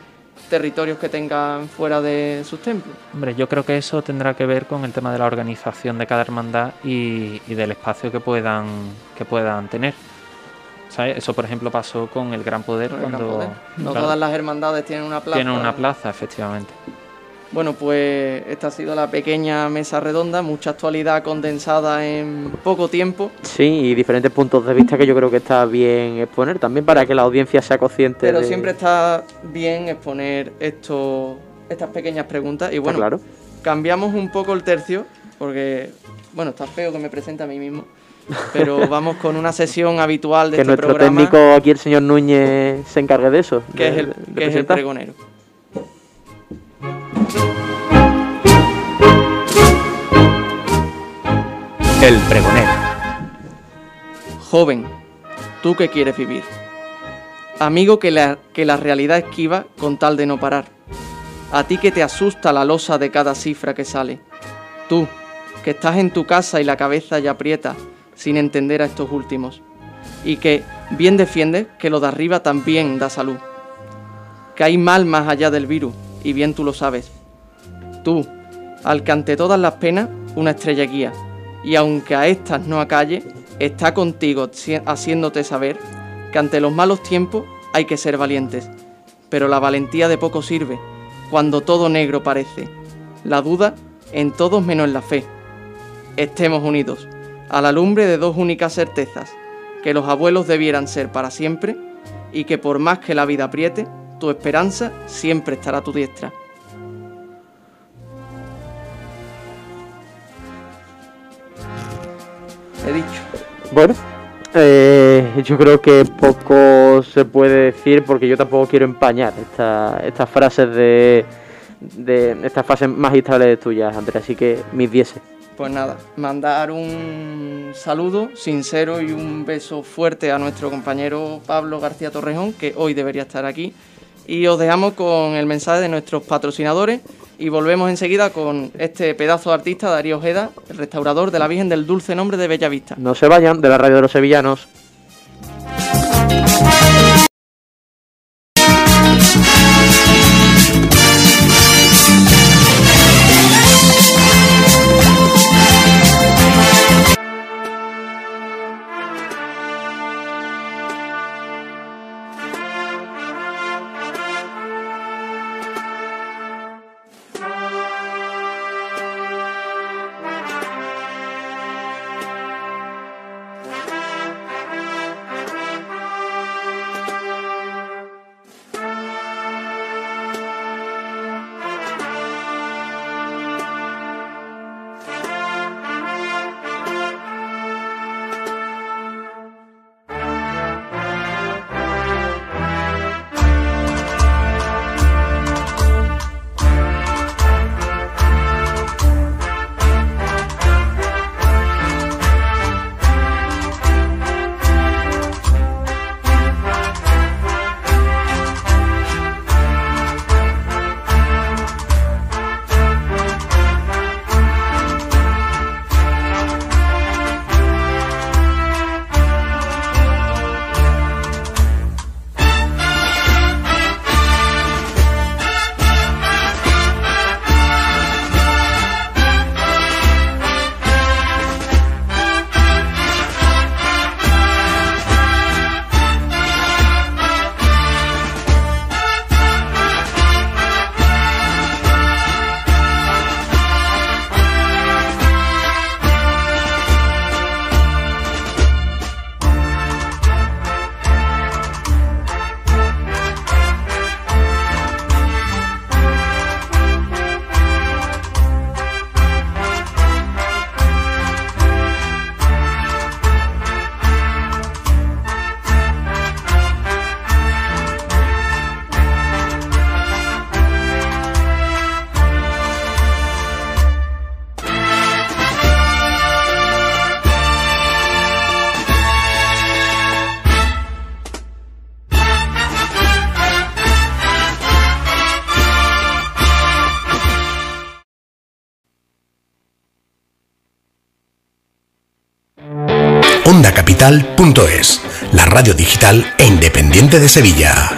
[0.51, 2.95] territorios que tengan fuera de sus templos.
[3.11, 6.05] Hombre, yo creo que eso tendrá que ver con el tema de la organización de
[6.05, 8.67] cada hermandad y, del espacio que puedan,
[9.17, 9.95] que puedan tener.
[10.89, 11.17] ¿sabes?
[11.17, 12.89] Eso, por ejemplo, pasó con el Gran Poder.
[12.89, 13.49] Gran cuando, Poder.
[13.77, 15.37] No claro, todas las hermandades tienen una plaza.
[15.37, 16.71] tienen una plaza, efectivamente.
[17.55, 23.31] Bueno, pues esta ha sido la pequeña mesa redonda, mucha actualidad condensada en poco tiempo,
[23.43, 27.05] Sí, y diferentes puntos de vista que yo creo que está bien exponer también para
[27.05, 28.45] que la audiencia sea consciente pero de...
[28.45, 31.37] siempre está bien exponer esto,
[31.69, 32.73] estas pequeñas preguntas.
[32.73, 33.21] Y bueno, claro.
[33.61, 35.05] cambiamos un poco el tercio,
[35.39, 35.91] porque,
[36.33, 37.85] bueno, está feo que me presente a mí mismo,
[38.51, 42.01] pero vamos con una sesión habitual de Que este nuestro programa, técnico aquí, el señor
[42.01, 43.63] Núñez, se encargue de eso.
[43.77, 45.13] que de- es el, que es el pregonero.
[52.05, 52.69] El pregonero.
[54.51, 54.85] Joven,
[55.63, 56.43] tú que quieres vivir.
[57.57, 60.65] Amigo que la, que la realidad esquiva con tal de no parar.
[61.51, 64.19] A ti que te asusta la losa de cada cifra que sale.
[64.87, 65.07] Tú,
[65.63, 67.75] que estás en tu casa y la cabeza ya aprieta
[68.13, 69.63] sin entender a estos últimos.
[70.23, 73.37] Y que bien defiendes que lo de arriba también da salud.
[74.55, 77.11] Que hay mal más allá del virus y bien tú lo sabes.
[78.03, 78.27] Tú,
[78.83, 81.11] al que ante todas las penas una estrella guía.
[81.65, 83.23] Y aunque a estas no acalle,
[83.58, 84.51] está contigo
[84.86, 85.78] haciéndote saber
[86.32, 88.69] que ante los malos tiempos hay que ser valientes.
[89.30, 90.80] Pero la valentía de poco sirve
[91.32, 92.69] cuando todo negro parece.
[93.23, 93.73] La duda
[94.12, 95.25] en todos menos en la fe.
[96.17, 97.08] Estemos unidos,
[97.49, 99.34] a la lumbre de dos únicas certezas,
[99.84, 101.75] que los abuelos debieran ser para siempre
[102.32, 103.88] y que por más que la vida apriete,
[104.19, 106.32] tu esperanza siempre estará a tu diestra.
[112.87, 113.21] He dicho.
[113.71, 113.93] Bueno,
[114.53, 120.29] eh, yo creo que poco se puede decir porque yo tampoco quiero empañar esta- estas
[120.29, 121.25] frases de,
[121.79, 124.21] de estas frases magistrales tuyas, Andrea.
[124.21, 125.21] Así que mis dieces.
[125.57, 132.11] Pues nada, mandar un saludo sincero y un beso fuerte a nuestro compañero Pablo García
[132.11, 133.73] Torrejón, que hoy debería estar aquí.
[134.27, 137.01] Y os dejamos con el mensaje de nuestros patrocinadores
[137.38, 141.69] y volvemos enseguida con este pedazo de artista, Darío Ojeda, el restaurador de la Virgen
[141.69, 142.95] del Dulce Nombre de Bellavista.
[142.97, 144.67] No se vayan de la radio de los sevillanos.
[295.31, 297.97] La radio digital e independiente de Sevilla.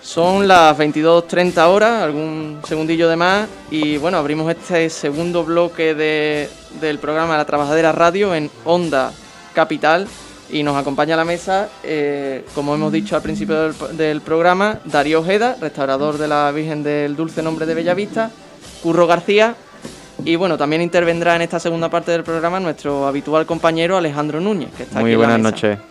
[0.00, 6.48] Son las 22.30 horas, algún segundillo de más, y bueno, abrimos este segundo bloque de,
[6.80, 9.10] del programa La Trabajadera Radio en Onda
[9.54, 10.06] Capital
[10.50, 14.80] y nos acompaña a la mesa, eh, como hemos dicho al principio del, del, programa,
[14.84, 18.30] Darío Ojeda, restaurador de la Virgen del Dulce Nombre de Bellavista,
[18.82, 19.56] Curro García
[20.24, 24.70] y bueno, también intervendrá en esta segunda parte del programa nuestro habitual compañero Alejandro Núñez,
[24.76, 25.16] que está Muy aquí.
[25.16, 25.66] buenas en la mesa.
[25.66, 25.84] noches.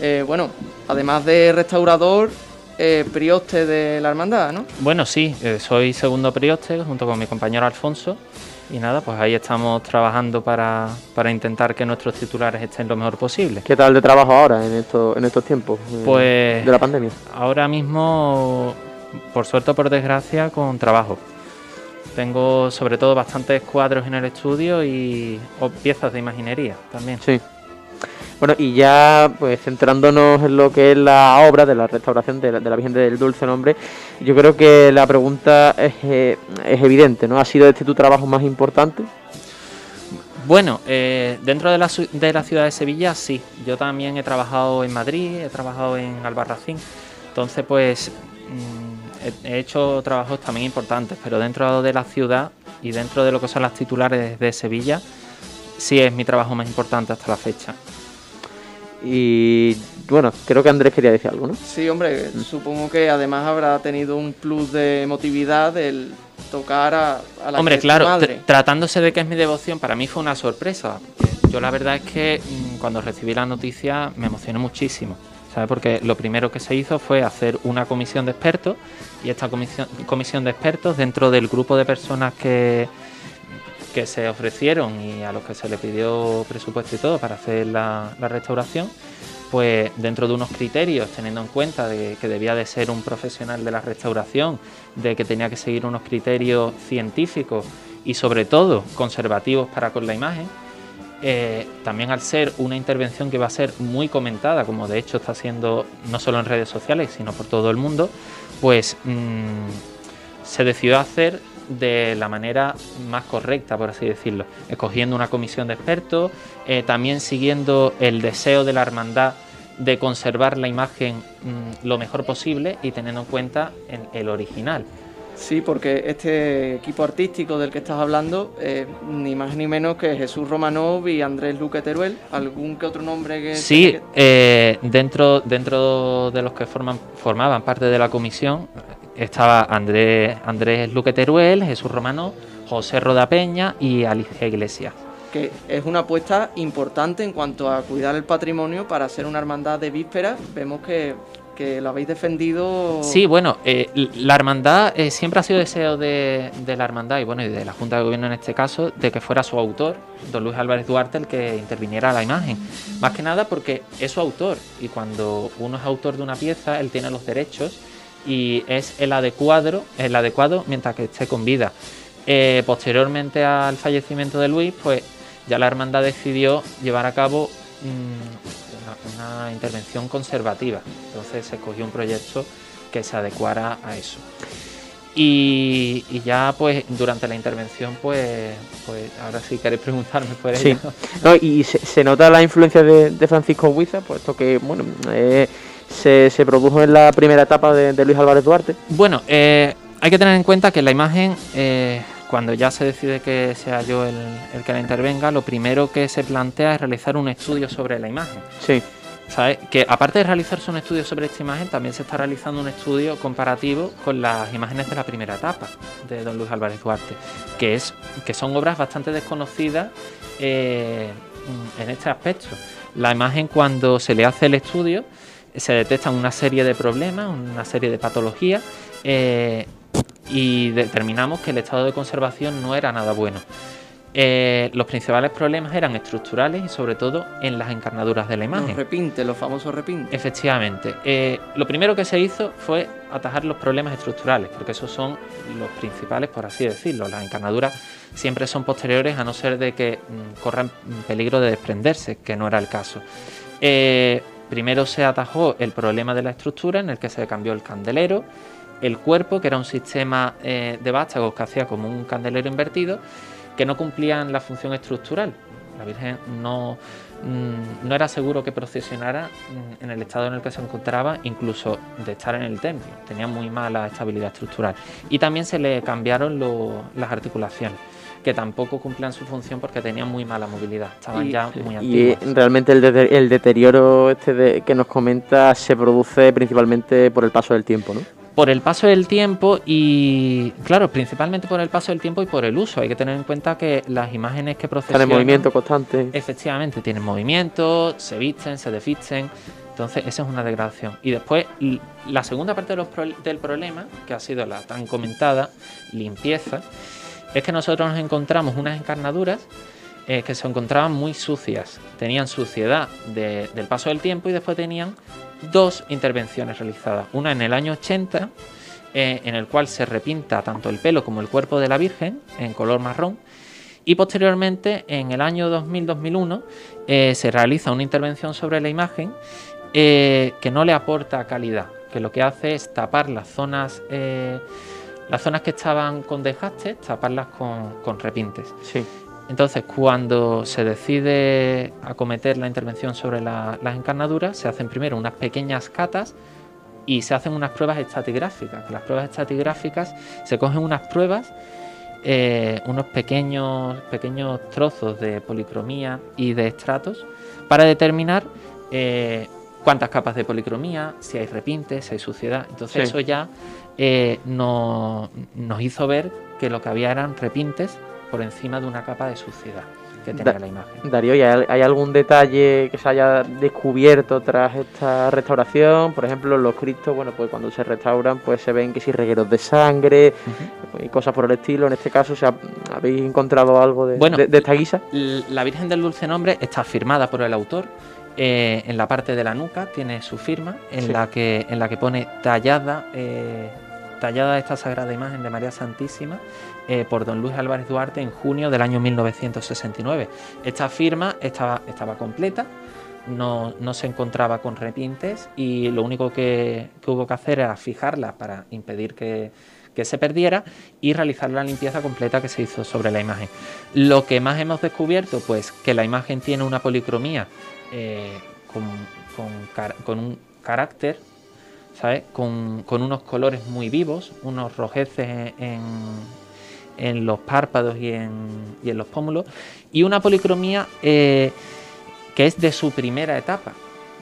[0.00, 0.48] Eh, bueno,
[0.86, 2.30] además de restaurador,
[2.78, 4.64] eh, prioste de la hermandad, ¿no?
[4.80, 8.16] Bueno, sí, eh, soy segundo prioste junto con mi compañero Alfonso.
[8.70, 13.16] Y nada, pues ahí estamos trabajando para, para intentar que nuestros titulares estén lo mejor
[13.16, 13.62] posible.
[13.64, 17.10] ¿Qué tal de trabajo ahora en estos, en estos tiempos eh, Pues de la pandemia?
[17.34, 18.74] ahora mismo,
[19.32, 21.16] por suerte o por desgracia, con trabajo.
[22.14, 27.20] Tengo sobre todo bastantes cuadros en el estudio y o piezas de imaginería también.
[27.22, 27.40] Sí.
[28.38, 32.52] Bueno, y ya pues centrándonos en lo que es la obra de la restauración de
[32.52, 33.74] la, Virgen del Dulce Nombre,
[34.20, 37.40] yo creo que la pregunta es, eh, es evidente, ¿no?
[37.40, 39.02] ¿Ha sido este tu trabajo más importante?
[40.46, 43.42] Bueno, eh, dentro de la, de la ciudad de Sevilla sí.
[43.66, 46.78] Yo también he trabajado en Madrid, he trabajado en Albarracín.
[47.28, 48.10] Entonces, pues
[48.48, 53.40] mm, he hecho trabajos también importantes, pero dentro de la ciudad y dentro de lo
[53.40, 55.02] que son las titulares de Sevilla,
[55.76, 57.74] sí es mi trabajo más importante hasta la fecha.
[59.04, 59.76] Y
[60.08, 61.54] bueno, creo que Andrés quería decir algo, ¿no?
[61.54, 66.12] Sí, hombre, supongo que además habrá tenido un plus de emotividad el
[66.50, 68.40] tocar a, a la Hombre, que claro, madre.
[68.46, 70.98] tratándose de que es mi devoción, para mí fue una sorpresa.
[71.50, 75.16] Yo la verdad es que mm, cuando recibí la noticia me emocioné muchísimo,
[75.54, 75.68] ¿sabes?
[75.68, 78.76] Porque lo primero que se hizo fue hacer una comisión de expertos
[79.22, 82.88] y esta comisión, comisión de expertos dentro del grupo de personas que,
[83.94, 87.66] que se ofrecieron y a los que se le pidió presupuesto y todo para hacer
[87.66, 88.88] la, restauración,
[89.50, 93.64] pues dentro de unos criterios, teniendo en cuenta de que debía de ser un profesional
[93.64, 94.58] de la restauración,
[94.96, 97.64] de que tenía que seguir unos criterios científicos
[98.04, 100.46] y sobre todo conservativos para con la imagen,
[101.20, 105.16] eh, también al ser una intervención que va a ser muy comentada, como de hecho
[105.16, 108.08] está siendo no solo en redes sociales, sino por todo el mundo,
[108.60, 109.66] pues mm,
[110.44, 112.74] se decidió hacer de la manera
[113.10, 116.30] más correcta, por así decirlo, escogiendo una comisión de expertos,
[116.66, 119.34] eh, también siguiendo el deseo de la hermandad
[119.78, 124.84] de conservar la imagen mm, lo mejor posible y teniendo en cuenta en el original.
[125.36, 130.16] Sí, porque este equipo artístico del que estás hablando, eh, ni más ni menos que
[130.16, 133.54] Jesús Romanov y Andrés Luque Teruel, algún que otro nombre que...
[133.54, 138.68] Sí, que- eh, dentro, dentro de los que forman, formaban parte de la comisión
[139.18, 142.32] estaba Andrés, Andrés Luque Teruel, Jesús Romano,
[142.68, 144.94] José Roda Peña y Alicia Iglesias.
[145.32, 149.78] que es una apuesta importante en cuanto a cuidar el patrimonio para ser una hermandad
[149.78, 150.36] de víspera.
[150.54, 151.14] Vemos que,
[151.54, 153.00] que lo habéis defendido.
[153.02, 157.24] Sí, bueno, eh, la hermandad eh, siempre ha sido deseo de, de la hermandad y
[157.24, 159.96] bueno, y de la Junta de Gobierno en este caso, de que fuera su autor,
[160.32, 162.56] don Luis Álvarez Duarte, el que interviniera la imagen.
[163.00, 166.80] Más que nada porque es su autor y cuando uno es autor de una pieza,
[166.80, 167.78] él tiene los derechos
[168.28, 171.72] y es el adecuado, el adecuado mientras que esté con vida.
[172.26, 175.02] Eh, posteriormente al fallecimiento de Luis, pues
[175.48, 177.48] ya la hermandad decidió llevar a cabo
[177.82, 180.80] mm, una, una intervención conservativa.
[181.08, 182.44] Entonces se escogió un proyecto
[182.92, 184.18] que se adecuara a eso.
[185.14, 188.54] Y, y ya pues durante la intervención pues,
[188.86, 190.68] pues ahora si queréis preguntarme por Sí.
[190.70, 190.92] ello.
[191.24, 195.48] No, y se, se nota la influencia de, de Francisco Huiza, puesto que bueno eh,
[195.88, 198.74] se, se produjo en la primera etapa de, de Luis Álvarez Duarte.
[198.88, 203.20] Bueno, eh, hay que tener en cuenta que la imagen, eh, cuando ya se decide
[203.20, 204.16] que sea yo el,
[204.54, 208.08] el que la intervenga, lo primero que se plantea es realizar un estudio sobre la
[208.08, 208.40] imagen.
[208.60, 208.82] Sí.
[209.28, 209.58] ¿Sabes?
[209.70, 213.16] Que aparte de realizarse un estudio sobre esta imagen, también se está realizando un estudio
[213.16, 215.68] comparativo con las imágenes de la primera etapa
[216.08, 217.14] de Don Luis Álvarez Duarte,
[217.58, 217.92] que, es,
[218.24, 219.90] que son obras bastante desconocidas
[220.38, 221.10] eh,
[221.78, 222.46] en este aspecto.
[222.94, 225.04] La imagen cuando se le hace el estudio
[225.54, 228.62] se detectan una serie de problemas, una serie de patologías
[229.04, 229.66] eh,
[230.30, 233.40] y determinamos que el estado de conservación no era nada bueno.
[234.14, 238.68] Eh, los principales problemas eran estructurales y sobre todo en las encarnaduras de la imagen.
[238.68, 240.12] Los repintes, los famosos repintes.
[240.12, 240.94] Efectivamente.
[241.04, 245.18] Eh, lo primero que se hizo fue atajar los problemas estructurales, porque esos son
[245.58, 247.06] los principales, por así decirlo.
[247.08, 247.74] Las encarnaduras
[248.14, 250.70] siempre son posteriores a no ser de que mm, corran
[251.06, 253.02] peligro de desprenderse, que no era el caso.
[253.60, 257.62] Eh, primero se atajó el problema de la estructura, en el que se cambió el
[257.62, 258.24] candelero,
[258.80, 262.98] el cuerpo, que era un sistema eh, de vástagos que hacía como un candelero invertido,
[263.56, 265.34] que no cumplían la función estructural.
[265.78, 266.76] La Virgen no,
[267.22, 271.18] mm, no era seguro que procesionara mm, en el estado en el que se encontraba,
[271.22, 272.88] incluso de estar en el templo.
[273.06, 274.74] Tenía muy mala estabilidad estructural.
[275.08, 276.38] Y también se le cambiaron
[276.96, 277.78] las articulaciones,
[278.22, 280.90] que tampoco cumplían su función porque tenían muy mala movilidad.
[280.98, 282.22] Estaban Y- ya muy Y antiguas.
[282.22, 287.24] eh, realmente el, dete- el deterioro este de- que nos comenta se produce principalmente por
[287.24, 288.00] el paso del tiempo, ¿no?
[288.34, 292.44] por el paso del tiempo y, claro, principalmente por el paso del tiempo y por
[292.44, 292.80] el uso.
[292.80, 295.02] Hay que tener en cuenta que las imágenes que Están procesionan...
[295.02, 296.08] en movimiento constante.
[296.12, 299.28] Efectivamente, tienen movimiento, se visten, se desvisten.
[299.70, 300.98] Entonces, esa es una degradación.
[301.02, 301.46] Y después,
[302.08, 305.50] la segunda parte de los pro- del problema, que ha sido la tan comentada,
[305.92, 306.62] limpieza,
[307.34, 309.46] es que nosotros nos encontramos unas encarnaduras
[310.06, 311.78] eh, que se encontraban muy sucias.
[311.98, 314.94] Tenían suciedad de- del paso del tiempo y después tenían
[315.52, 317.06] dos intervenciones realizadas.
[317.12, 318.30] Una en el año 80,
[318.94, 322.20] eh, en el cual se repinta tanto el pelo como el cuerpo de la Virgen
[322.38, 323.18] en color marrón.
[323.84, 326.42] Y posteriormente, en el año 2000-2001,
[326.86, 329.12] eh, se realiza una intervención sobre la imagen
[329.72, 333.82] que no le aporta calidad, que lo que hace es tapar las zonas,
[335.08, 338.52] las zonas que estaban con desgastes, taparlas con, con repintes.
[338.62, 338.84] Sí.
[339.28, 345.12] Entonces, cuando se decide acometer la intervención sobre la- las encarnaduras, se hacen primero unas
[345.14, 346.14] pequeñas catas
[346.86, 348.70] y se hacen unas pruebas estratigráficas.
[348.70, 349.94] Las pruebas estratigráficas
[350.24, 351.30] se cogen unas pruebas,
[352.04, 357.04] eh, unos pequeños, pequeños trozos de policromía y de estratos
[357.48, 358.22] para determinar
[358.70, 359.26] eh,
[359.64, 362.46] cuántas capas de policromía, si hay repintes, si hay suciedad.
[362.48, 362.88] Entonces, Sí.
[362.88, 363.28] eso ya
[363.78, 367.78] eh, no- nos hizo ver que lo que había eran repintes
[368.10, 369.62] por encima de una capa de suciedad
[370.04, 370.90] que tenía Da- la imagen.
[370.90, 375.92] Darío, ¿y ¿hay, hay algún detalle que se haya descubierto tras esta restauración?
[375.92, 379.28] Por ejemplo, los cristos, bueno, pues cuando se restauran, pues se ven que si regueros
[379.28, 380.14] de sangre
[380.82, 381.66] y cosas por el estilo.
[381.66, 382.34] En este caso, ¿se ha-
[382.74, 384.80] ¿habéis encontrado algo de, Bueno, de- de esta guisa?
[384.92, 387.64] La Virgen del Dulce Nombre está firmada por el autor.
[388.20, 390.92] eh, en la parte de la nuca tiene su firma, en, Sí.
[390.92, 393.48] la, que, en la que pone tallada, eh,
[393.98, 396.18] tallada esta sagrada imagen de María Santísima
[396.68, 400.08] eh, por don Luis Álvarez Duarte en junio del año 1969.
[400.44, 401.60] Esta firma estaba,
[401.98, 402.46] completa,
[403.06, 408.46] no, se encontraba con repintes y lo único que, hubo que hacer era fijarla para
[408.50, 409.32] impedir que,
[409.80, 410.42] se perdiera
[410.80, 413.28] y realizar la limpieza completa que se hizo sobre la imagen.
[413.74, 417.28] Lo que más hemos descubierto, pues que la imagen tiene una policromía
[417.72, 418.18] eh,
[419.84, 420.98] con un carácter,
[421.80, 422.02] ¿sabes?
[422.12, 425.60] Con, con unos colores muy vivos, unos rojeces en,
[426.76, 429.26] en los párpados y en, y en los pómulos,
[429.72, 431.32] y una policromía eh,
[432.14, 433.52] que es de su primera etapa,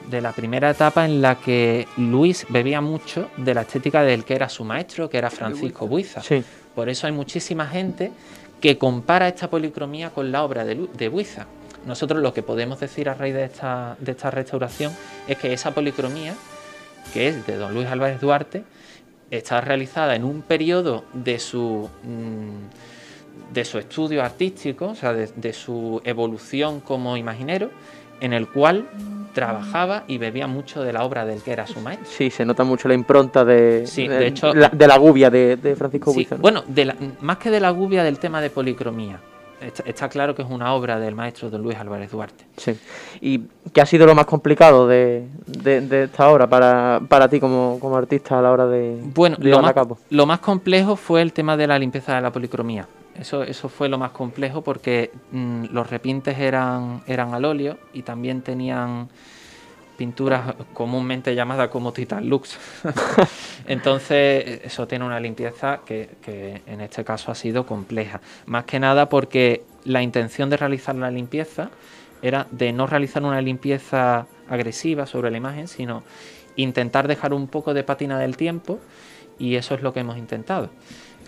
[0.09, 4.35] de la primera etapa en la que Luis bebía mucho de la estética del que
[4.35, 6.21] era su maestro, que era Francisco Buiza.
[6.21, 6.43] Sí.
[6.73, 8.11] Por eso hay muchísima gente
[8.61, 11.45] que compara esta policromía con la obra de, Lu- de Buiza.
[11.85, 14.93] Nosotros lo que podemos decir a raíz de esta, de esta restauración
[15.27, 16.33] es que esa policromía,
[17.13, 18.63] que es de don Luis Álvarez Duarte,
[19.31, 25.29] está realizada en un periodo de su, mm, de su estudio artístico, o sea, de,
[25.35, 27.69] de su evolución como imaginero,
[28.19, 28.87] en el cual
[29.33, 32.07] trabajaba y bebía mucho de la obra del que era su maestro.
[32.09, 35.55] Sí, se nota mucho la impronta de, Sí, de hecho- la, de la gubia de,
[35.57, 39.19] de Francisco Sí, bueno, de la- más que de la gubia del tema de policromía.
[39.59, 42.45] Está, está claro que es una obra del maestro don Luis Álvarez Duarte.
[42.57, 42.77] Sí.
[43.21, 43.39] ¿Y
[43.73, 47.79] qué ha sido lo más complicado de, de- de esta obra para, para ti como,
[47.79, 49.97] como artista a la hora de, Bueno, de lo llevarla más, a cabo?
[50.11, 52.87] lo más complejo fue el tema de la limpieza de la policromía.
[53.19, 58.03] Eso, eso fue lo más complejo porque mm, los repintes eran, eran al óleo y
[58.03, 59.09] también tenían
[59.97, 62.57] pinturas comúnmente llamadas como Titan Lux.
[63.67, 68.21] Entonces, eso tiene una limpieza que, que en este caso ha sido compleja.
[68.45, 71.69] Más que nada porque la intención de realizar la limpieza
[72.21, 76.03] era de no realizar una limpieza agresiva sobre la imagen, sino
[76.55, 78.79] intentar dejar un poco de pátina del tiempo
[79.39, 80.69] y eso es lo que hemos intentado.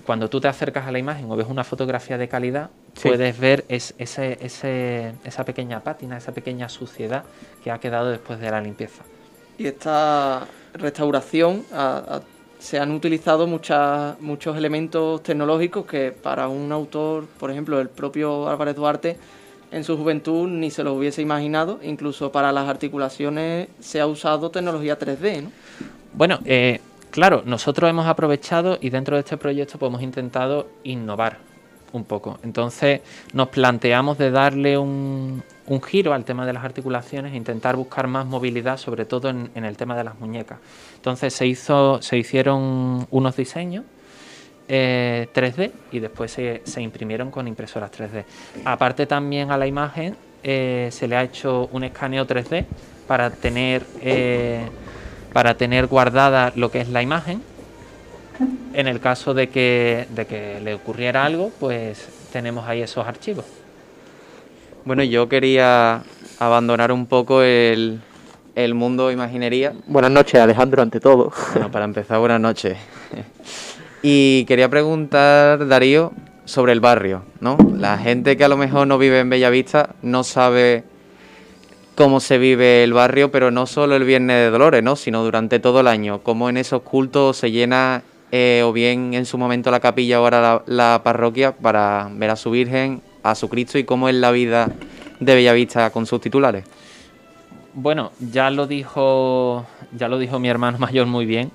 [0.10, 3.10] Cuando tú te acercas a la imagen o ves una fotografía de calidad, Sí.
[3.10, 7.26] puedes ver es- ese, ese- esa pequeña pátina, esa pequeña suciedad
[7.64, 9.04] que ha quedado después de la limpieza.
[9.60, 11.64] Y esta restauración
[12.58, 18.50] se han utilizado muchas, muchos elementos tecnológicos que para un autor, por ejemplo, el propio
[18.50, 19.16] Álvarez Duarte,
[19.72, 21.80] en su juventud ni se lo hubiese imaginado.
[21.84, 25.52] Incluso para las articulaciones se ha usado tecnología 3D, ¿no?
[26.16, 26.80] Bueno, eh,
[27.12, 31.38] claro, nosotros hemos aprovechado y dentro de este proyecto pues, hemos intentado innovar
[31.92, 32.40] un poco.
[32.44, 33.02] Entonces
[33.34, 35.44] nos planteamos de darle un,
[35.88, 39.78] giro al tema de las articulaciones e intentar buscar más movilidad, sobre todo en, el
[39.78, 40.60] tema de las muñecas.
[40.96, 43.86] Entonces se, hizo, se hicieron unos diseños
[44.68, 48.24] eh, 3D y después se, se imprimieron con impresoras 3D.
[48.66, 52.66] Aparte también a la imagen eh, se le ha hecho un escaneo 3D
[53.08, 54.66] para tener, eh,
[55.34, 57.42] para tener guardada lo que es la imagen.
[58.74, 63.46] En el caso de que, de que le ocurriera algo, pues tenemos ahí esos archivos.
[64.86, 66.04] Bueno, yo quería
[66.40, 68.00] abandonar un poco el,
[68.56, 69.74] el mundo imaginería.
[69.88, 71.32] Buenas noches, Alejandro, ante todo.
[71.54, 72.78] Bueno, para empezar, buenas noches.
[74.02, 76.14] Y quería preguntar, Darío,
[76.46, 77.58] sobre el barrio, ¿no?
[77.76, 80.84] La gente que a lo mejor no vive en Bellavista no sabe
[82.00, 84.96] cómo se vive el barrio, pero no solo el Viernes de Dolores, ¿no?
[84.96, 89.26] Sino durante todo el año, cómo en esos cultos se llena eh, o bien en
[89.26, 93.50] su momento la capilla ahora la, la parroquia para ver a su Virgen, a su
[93.50, 94.72] Cristo y cómo es la vida
[95.20, 96.64] de Bellavista con sus titulares.
[97.74, 101.52] Bueno, ya lo dijo, ya lo dijo mi hermano mayor muy bien.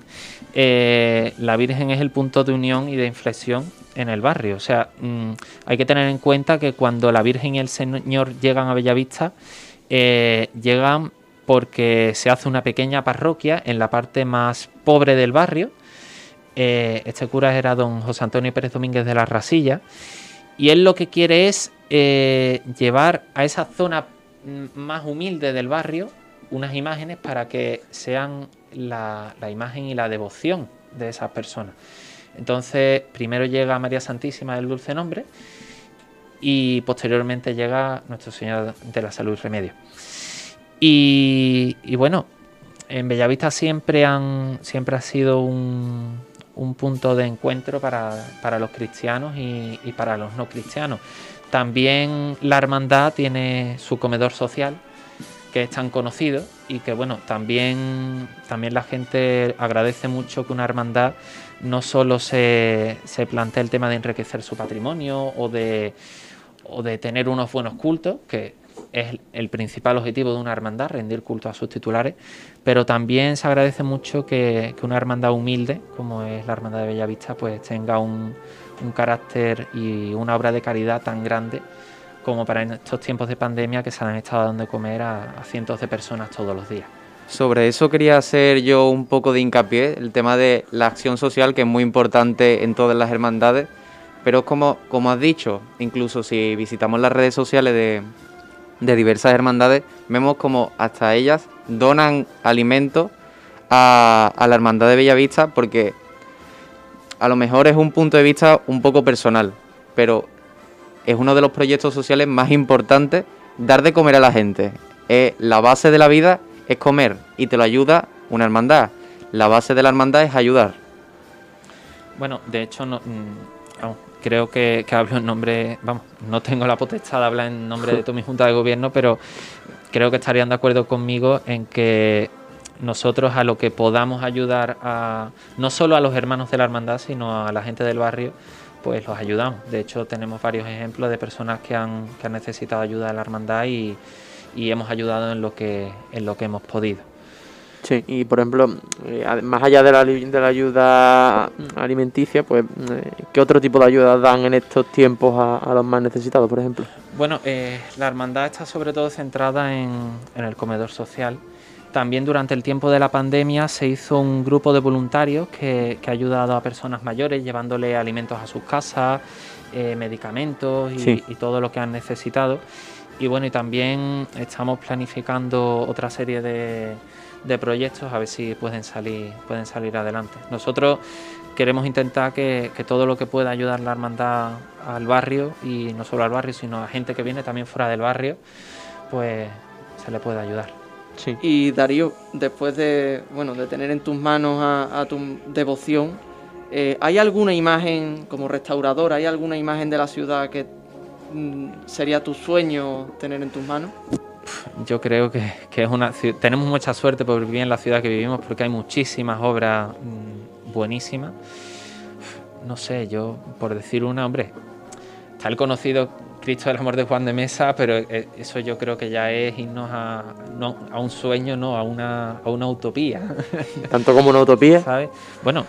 [0.53, 3.65] Eh, la Virgen es el punto de unión y de inflexión
[3.95, 4.57] en el barrio.
[4.57, 5.31] O sea, mm,
[5.65, 9.33] hay que tener en cuenta que cuando la Virgen y el Señor llegan a Bellavista,
[9.89, 11.11] eh, llegan
[11.45, 15.71] porque se hace una pequeña parroquia en la parte más pobre del barrio.
[16.55, 19.81] Eh, este cura era don José Antonio Pérez Domínguez de la Rasilla.
[20.57, 24.07] Y él lo que quiere es llevar a esa zona
[24.73, 26.09] más humilde del barrio
[26.51, 31.73] unas imágenes para que sean la, imagen y la devoción de esas personas.
[32.37, 35.25] Entonces, primero llega María Santísima del Dulce Nombre
[36.47, 39.73] y posteriormente llega Nuestro Señor de la Salud Remedio.
[40.79, 42.27] Y, bueno,
[42.87, 46.19] en Bellavista siempre, han, siempre ha sido un,
[46.77, 50.99] punto de encuentro para, los cristianos y, para los no cristianos.
[51.49, 54.75] También la hermandad tiene su comedor social,
[55.51, 60.63] que es tan conocido y que bueno, también, también la gente agradece mucho que una
[60.63, 61.13] hermandad
[61.61, 65.93] no solo se, se plantee el tema de enriquecer su patrimonio o de,
[66.69, 68.55] o de tener unos buenos cultos, que
[68.91, 72.15] es el principal objetivo de una hermandad, rendir culto a sus titulares,
[72.63, 76.87] pero también se agradece mucho que, que una hermandad humilde, como es la Hermandad de
[76.87, 78.33] Bellavista, pues tenga un,
[78.83, 81.61] un carácter y una obra de caridad tan grande
[82.23, 85.43] como para en estos tiempos de pandemia que se han estado dando de comer a,
[85.43, 86.87] cientos de personas todos los días.
[87.27, 91.53] Sobre eso quería hacer yo un poco de hincapié, el tema de la acción social,
[91.53, 93.67] que es muy importante en todas las hermandades,
[94.25, 98.01] pero como, como has dicho, incluso si visitamos las redes sociales de,
[98.79, 103.11] de diversas hermandades, vemos como hasta ellas donan alimentos
[103.69, 105.93] a, a la hermandad de Bellavista porque
[107.19, 109.53] a lo mejor es un punto de vista un poco personal,
[109.93, 110.27] pero
[111.05, 113.25] es uno de los proyectos sociales más importantes
[113.59, 114.71] dar de comer a la gente.
[115.37, 118.89] la base de la vida es comer y te lo ayuda una hermandad.
[119.31, 120.73] La base de la hermandad es ayudar.
[122.17, 123.01] Bueno, de hecho, no,
[124.25, 128.01] creo que, hablo en nombre, vamos, no tengo la potestad de hablar en nombre de
[128.01, 129.19] toda mi junta de gobierno, pero
[129.91, 132.31] creo que estarían de acuerdo conmigo en que
[132.81, 136.97] nosotros a lo que podamos ayudar a no solo a los hermanos de la hermandad,
[136.97, 138.33] sino a la gente del barrio,
[138.83, 139.59] pues los ayudamos.
[139.69, 143.21] De hecho, tenemos varios ejemplos de personas que han, que han necesitado ayuda de la
[143.21, 143.97] hermandad y,
[144.57, 146.99] hemos ayudado en lo que en lo que hemos podido.
[147.87, 148.75] Sí, y por ejemplo,
[149.05, 153.85] eh, más allá de la, de la ayuda alimenticia, pues, eh, ¿qué otro tipo de
[153.85, 156.85] ayuda dan en estos tiempos a, los más necesitados, por ejemplo?
[157.17, 159.91] Bueno, eh, la hermandad está sobre todo centrada en,
[160.35, 161.37] en el comedor social
[161.95, 166.11] también durante el tiempo de la pandemia se hizo un grupo de voluntarios que, ha
[166.11, 169.21] ayudado a personas mayores llevándole alimentos a sus casas,
[169.71, 172.59] eh, medicamentos y, todo lo que han necesitado.
[173.17, 176.95] Y bueno, y también estamos planificando otra serie de,
[177.57, 180.37] proyectos a ver si pueden salir, pueden salir adelante.
[180.51, 180.99] Nosotros
[181.55, 184.53] queremos intentar que, que, todo lo que pueda ayudar la hermandad
[184.85, 188.01] al barrio y no solo al barrio, sino a gente que viene también fuera del
[188.01, 188.37] barrio,
[189.09, 189.47] pues
[190.03, 190.85] se le pueda ayudar.
[191.41, 195.17] Y Darío, después de, bueno, de tener en tus manos a, tu
[195.47, 196.11] devoción,
[196.71, 200.65] eh, ¿hay alguna imagen como restaurador, hay alguna imagen de la ciudad que
[201.33, 203.91] mm, sería tu sueño tener en tus manos?
[204.85, 208.39] Yo creo que, es una tenemos mucha suerte por vivir en la ciudad que vivimos
[208.45, 211.31] porque hay muchísimas obras mm, buenísimas.
[212.67, 214.51] No sé, yo por decir una, hombre,
[215.37, 216.09] está el conocido
[216.41, 219.57] Cristo del amor de Juan de Mesa, pero eh, eso yo creo que ya es
[219.57, 220.23] irnos a,
[220.91, 223.21] a un sueño, no, a una, a una utopía.
[223.89, 224.79] ¿Tanto como una utopía?
[224.81, 225.09] ¿Sabes?
[225.43, 225.65] Bueno,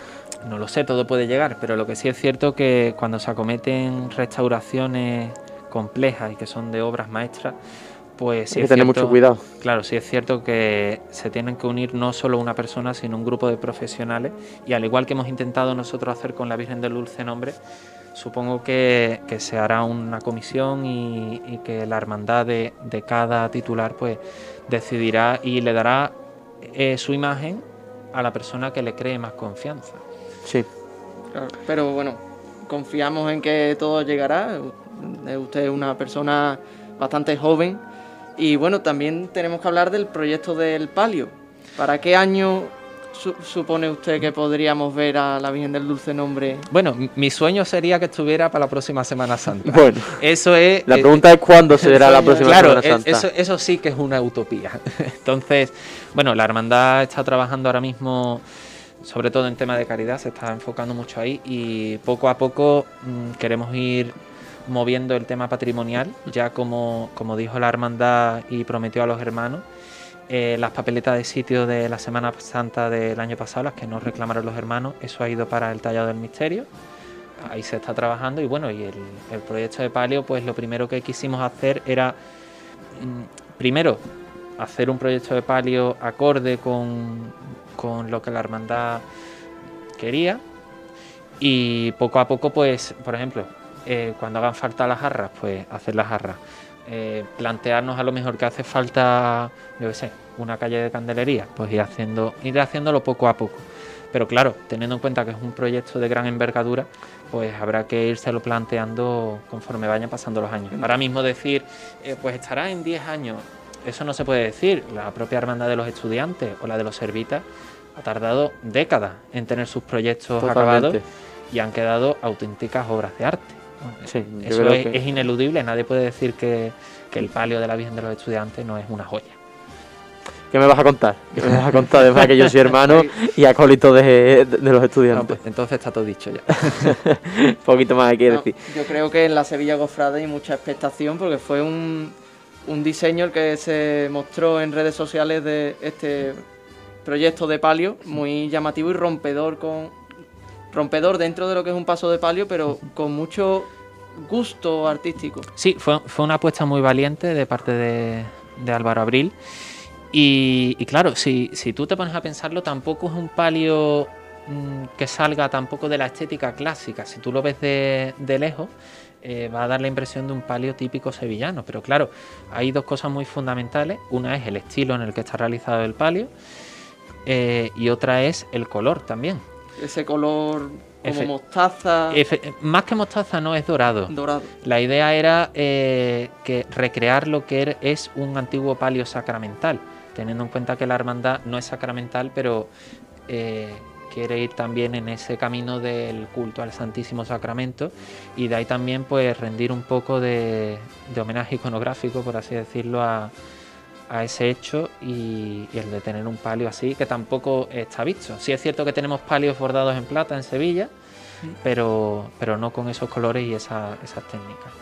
[0.48, 3.30] no lo sé, todo puede llegar, pero lo que sí es cierto que cuando se
[3.30, 5.32] acometen restauraciones
[5.70, 7.54] complejas y que son de obras maestras,
[8.16, 9.38] pues sí Hay que tener mucho cuidado.
[9.60, 13.24] Claro, sí es cierto que se tienen que unir no solo una persona, sino un
[13.24, 14.32] grupo de profesionales.
[14.66, 17.54] Y al igual que hemos intentado nosotros hacer con la Virgen del Dulce Nombre,
[18.14, 23.50] supongo que, que se hará una comisión y, y que la hermandad de, de cada
[23.50, 24.18] titular pues
[24.68, 26.12] decidirá y le dará
[26.74, 27.62] eh, su imagen
[28.12, 29.94] a la persona que le cree más confianza.
[30.44, 30.64] Sí.
[31.32, 32.14] Claro, Pero bueno,
[32.66, 34.58] confiamos en que todo llegará.
[35.26, 36.58] Eh, Usted es una persona
[36.98, 37.78] bastante joven.
[38.38, 41.28] Y bueno, también tenemos que hablar del proyecto del palio.
[41.76, 42.64] ¿Para qué año
[43.12, 46.58] su- supone usted que podríamos ver a la Virgen del Dulce Nombre?
[46.70, 49.70] Bueno, mi- sueño sería que estuviera para la próxima Semana Santa.
[49.74, 50.86] Bueno, Eso es.
[50.86, 53.10] la eh, pregunta es cuándo será la próxima Claro, Semana es- Santa.
[53.10, 54.70] eso, eso sí que es una utopía.
[54.98, 55.72] Entonces,
[56.14, 58.40] bueno, la hermandad está trabajando ahora mismo,
[59.02, 62.84] sobre todo en tema de caridad, se está enfocando mucho ahí y poco a poco
[63.02, 64.12] mm, queremos ir
[64.68, 69.60] moviendo el tema patrimonial, ya como, como dijo la hermandad y prometió a los hermanos.
[70.28, 74.02] eh, las papeletas de sitio de la Semana Santa del año pasado, las que nos
[74.02, 76.66] reclamaron los hermanos, eso ha ido para el tallado del misterio
[77.50, 78.94] ahí se está trabajando y bueno, y el,
[79.30, 82.14] el proyecto de palio, pues lo primero que quisimos hacer era,
[83.02, 83.98] mm, primero,
[84.58, 87.32] hacer un proyecto de palio acorde con,
[87.76, 89.00] con lo que la hermandad
[89.98, 90.40] quería
[91.38, 93.44] y poco a poco, pues, por ejemplo,
[93.86, 96.36] eh, cuando hagan falta las jarras, pues hacer las jarras.
[96.88, 101.46] Eh, plantearnos a lo mejor que hace falta, yo qué sé, una calle de candelería,
[101.56, 103.56] pues ir, haciendo, ir haciéndolo poco a poco.
[104.12, 106.86] Pero claro, teniendo en cuenta que es un proyecto de gran envergadura,
[107.30, 110.72] pues habrá que írselo planteando conforme vayan pasando los años.
[110.80, 111.64] Ahora mismo decir,
[112.04, 113.38] eh, pues estará en 10 años,
[113.84, 114.84] eso no se puede decir.
[114.94, 117.42] La propia hermandad de los estudiantes o la de los servitas
[117.96, 120.96] ha tardado décadas en tener sus proyectos acabados
[121.52, 123.55] y han quedado auténticas obras de arte.
[123.84, 124.06] ¿No?
[124.06, 126.72] Sí, Eso es, que- es ineludible, nadie puede decir que,
[127.10, 129.24] que el palio de la Virgen de los Estudiantes no es una joya.
[130.52, 131.16] ¿Qué me vas a contar?
[131.34, 132.02] ¿Qué me vas a contar?
[132.02, 133.02] Además que yo soy hermano
[133.36, 135.26] y acólito de, los No, estudiantes.
[135.38, 136.40] pues, entonces está todo dicho ya.
[137.48, 138.54] Un poquito más hay que No, decir.
[138.74, 142.12] yo creo que en la Sevilla Gofrade hay mucha expectación porque fue un,
[142.68, 146.32] un diseño el que se mostró en redes sociales de este
[147.04, 149.90] proyecto de palio, muy llamativo y rompedor con
[150.76, 153.64] rompedor dentro de lo que es un paso de palio, pero con mucho
[154.30, 155.40] gusto artístico.
[155.54, 158.24] Sí, fue, fue una apuesta muy valiente de parte de,
[158.64, 159.32] de Álvaro Abril.
[160.12, 164.06] Y, claro, si, si tú te pones a pensarlo, tampoco es un palio
[164.46, 167.04] mm, que salga tampoco de la estética clásica.
[167.04, 168.68] Si tú lo ves de, de lejos,
[169.22, 171.64] eh, va a dar la impresión de un palio típico sevillano.
[171.66, 172.10] Pero claro,
[172.50, 173.98] hay dos cosas muy fundamentales.
[174.10, 176.28] Una es el estilo en el que está realizado el palio
[177.26, 179.38] eh, y otra es el color también.
[179.82, 180.70] Ese color
[181.02, 184.06] como Efe- mostaza Efe- más que mostaza no es dorado.
[184.08, 184.42] dorado.
[184.64, 189.78] La idea era eh, que recrear lo que er- es un antiguo palio sacramental,
[190.14, 192.68] teniendo en cuenta que la hermandad no es sacramental, pero
[193.28, 193.72] eh,
[194.12, 197.92] quiere ir también en ese camino del culto al Santísimo Sacramento
[198.36, 200.78] y de ahí también pues rendir un poco de,
[201.14, 203.30] de homenaje iconográfico, por así decirlo, a,
[204.08, 208.34] a ese hecho y, y el de tener un palio así que tampoco está visto.
[208.38, 210.88] Sí es cierto que tenemos palios bordados en plata en Sevilla,
[211.62, 214.72] pero, pero no con esos colores y esa- esas técnicas.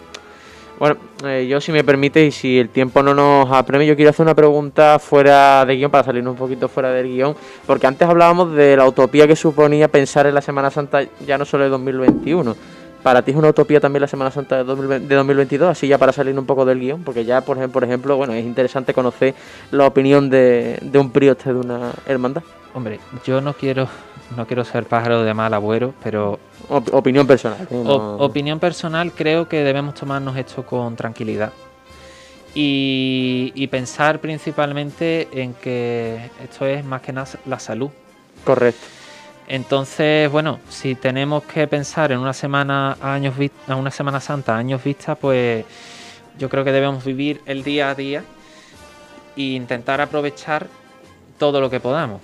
[0.79, 4.11] Bueno, eh, yo si me permite y si el tiempo no nos apremia, yo quiero
[4.11, 8.09] hacer una pregunta fuera de guion, para salirnos un poquito fuera del guion, porque antes
[8.09, 11.71] hablábamos de la utopía que suponía pensar en la Semana Santa ya no solo de
[11.71, 12.57] 2021.
[13.05, 15.99] Para ti es una utopía también la Semana Santa de, 2020 de 2022, así ya
[15.99, 19.35] para salir un poco del guion, porque ya, por ejemplo, bueno, es interesante conocer
[19.71, 22.43] la opinión de, de un prioste de una hermandad.
[22.73, 23.87] Hombre, yo no quiero,
[24.37, 26.41] no quiero ser pájaro de mal agüero, pero
[26.71, 27.59] Op- opinión personal.
[27.71, 27.83] ¿eh?
[27.87, 31.53] op- opinión personal creo que debemos tomarnos esto con tranquilidad.
[32.55, 37.91] Y, y pensar principalmente en que esto es más que nada la salud.
[38.45, 38.81] Correcto.
[39.47, 44.21] Entonces, bueno, si tenemos que pensar en una semana a años vis- a una Semana
[44.21, 45.65] Santa a años vista, pues
[46.39, 48.25] yo creo que debemos vivir el día a día
[49.37, 50.67] e intentar aprovechar
[51.39, 52.21] todo lo que podamos.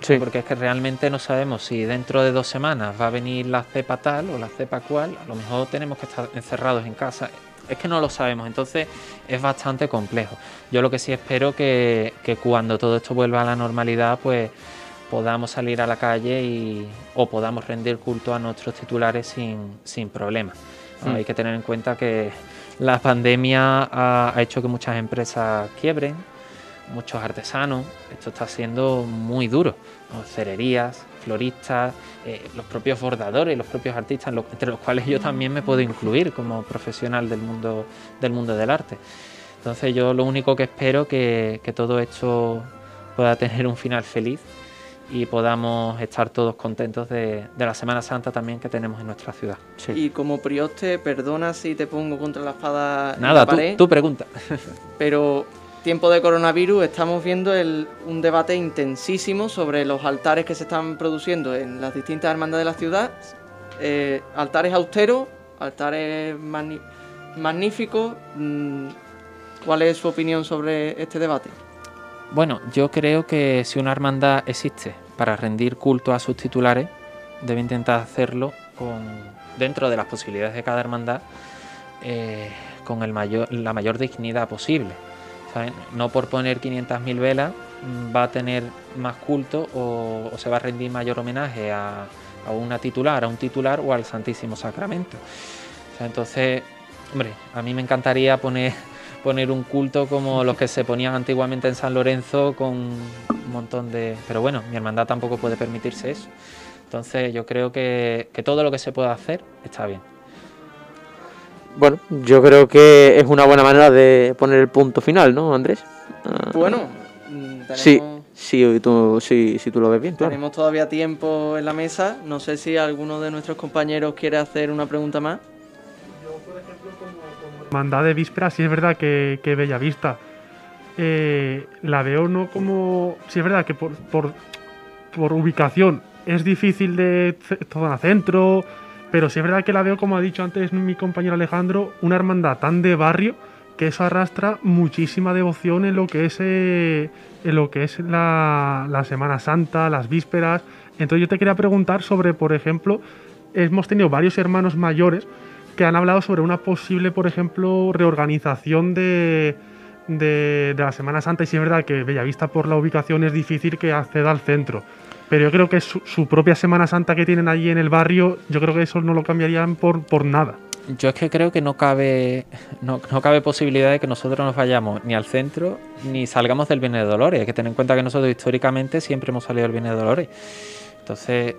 [0.00, 0.16] Sí.
[0.18, 3.62] Porque es que realmente no sabemos si dentro de dos semanas va a venir la
[3.62, 5.16] cepa tal o la cepa cual.
[5.22, 7.30] A lo mejor tenemos que estar encerrados en casa.
[7.68, 8.88] Es que no lo sabemos, entonces
[9.28, 10.36] es bastante complejo.
[10.72, 14.50] Yo lo que sí espero que, que cuando todo esto vuelva a la normalidad, pues
[15.12, 20.08] podamos salir a la calle y, o podamos rendir culto a nuestros titulares sin, sin
[20.08, 20.54] problema.
[21.04, 21.16] Mm.
[21.16, 22.30] Hay que tener en cuenta que
[22.78, 26.14] la pandemia ha, ha hecho que muchas empresas quiebren,
[26.94, 27.84] muchos artesanos.
[28.10, 29.76] Esto está siendo muy duro.
[30.34, 31.92] Cererías, floristas,
[32.24, 36.32] eh, los propios bordadores, los propios artistas, entre los cuales yo también me puedo incluir
[36.32, 37.84] como profesional del mundo
[38.18, 38.96] del, mundo del arte.
[39.58, 42.62] Entonces yo lo único que espero que, que todo esto
[43.14, 44.40] pueda tener un final feliz
[45.12, 49.58] y podamos estar todos contentos de, la Semana Santa también que tenemos en nuestra ciudad.
[49.94, 53.16] Y como prioste, perdona si te pongo contra la espada.
[53.20, 54.24] Nada, en tú, pregunta.
[54.98, 55.44] pero
[55.84, 57.52] tiempo de coronavirus estamos viendo
[58.06, 62.72] un debate intensísimo sobre los altares que se están produciendo en las distintas hermandades de
[62.72, 63.10] la ciudad.
[63.80, 66.38] Eh, altares austeros, altares
[67.36, 68.14] magníficos.
[68.36, 68.88] Mm,
[69.66, 71.50] ¿Cuál es su opinión sobre este debate?
[72.34, 76.88] Bueno, yo creo que si una hermandad existe para rendir culto a sus titulares,
[77.42, 79.02] debe intentar hacerlo con,
[79.58, 81.20] dentro de las posibilidades de cada hermandad
[82.02, 82.50] eh,
[82.84, 84.92] con el mayor, la mayor dignidad posible.
[85.94, 87.52] No por poner 500.000 velas
[87.82, 88.64] mm, va a tener
[88.96, 92.06] más culto o, se va a rendir mayor homenaje a,
[92.50, 95.18] una titular, a un titular o al Santísimo Sacramento.
[96.00, 96.62] entonces,
[97.12, 98.72] hombre, a mí me encantaría poner
[99.22, 103.90] poner un culto como los que se ponían antiguamente en San Lorenzo con un montón
[103.90, 104.16] de...
[104.26, 106.28] Pero bueno, mi hermandad tampoco puede permitirse eso.
[106.84, 110.00] Entonces yo creo que, todo lo que se pueda hacer está bien.
[111.76, 115.82] Bueno, yo creo que es una buena manera de poner el punto final, ¿no, Andrés?
[116.26, 116.50] Ah.
[116.52, 116.88] Bueno,
[117.30, 117.98] mm, sí,
[118.34, 122.18] sí, tú, sí, sí, tú lo ves bien, Tenemos todavía tiempo en la mesa.
[122.26, 125.40] No sé si alguno de nuestros compañeros quiere hacer una pregunta más.
[127.72, 130.18] Hermandad de víspera, sí es verdad que, que Bellavista
[130.98, 133.16] eh, la veo no como.
[133.28, 134.34] Sí es verdad que por, por,
[135.32, 137.34] ubicación es difícil de
[137.72, 138.62] zona centro,
[139.10, 142.16] pero sí es verdad que la veo, como ha dicho antes mi compañero Alejandro, una
[142.16, 143.36] hermandad tan de barrio
[143.78, 147.08] que eso arrastra muchísima devoción en lo que es, eh,
[147.42, 150.62] en lo que es la, la Semana Santa, las vísperas.
[150.98, 153.00] Entonces yo te quería preguntar sobre, por ejemplo,
[153.54, 155.26] hemos tenido varios hermanos mayores
[155.76, 159.56] que han hablado sobre una posible, por ejemplo, reorganización de,
[160.08, 161.44] de, la Semana Santa.
[161.44, 164.82] Y sí es verdad que Bellavista por la ubicación es difícil que acceda al centro.
[165.28, 168.60] Pero yo creo que su, propia Semana Santa que tienen allí en el barrio, yo
[168.60, 170.56] creo que eso no lo cambiarían por, por nada.
[170.98, 172.44] Yo es que creo que no cabe,
[172.80, 175.78] no, no, cabe posibilidad de que nosotros nos vayamos ni al centro
[176.10, 177.40] ni salgamos del Viernes de Dolores.
[177.40, 180.28] Hay que tener en cuenta que nosotros históricamente siempre hemos salido del Viernes de Dolores.
[180.98, 181.54] Entonces,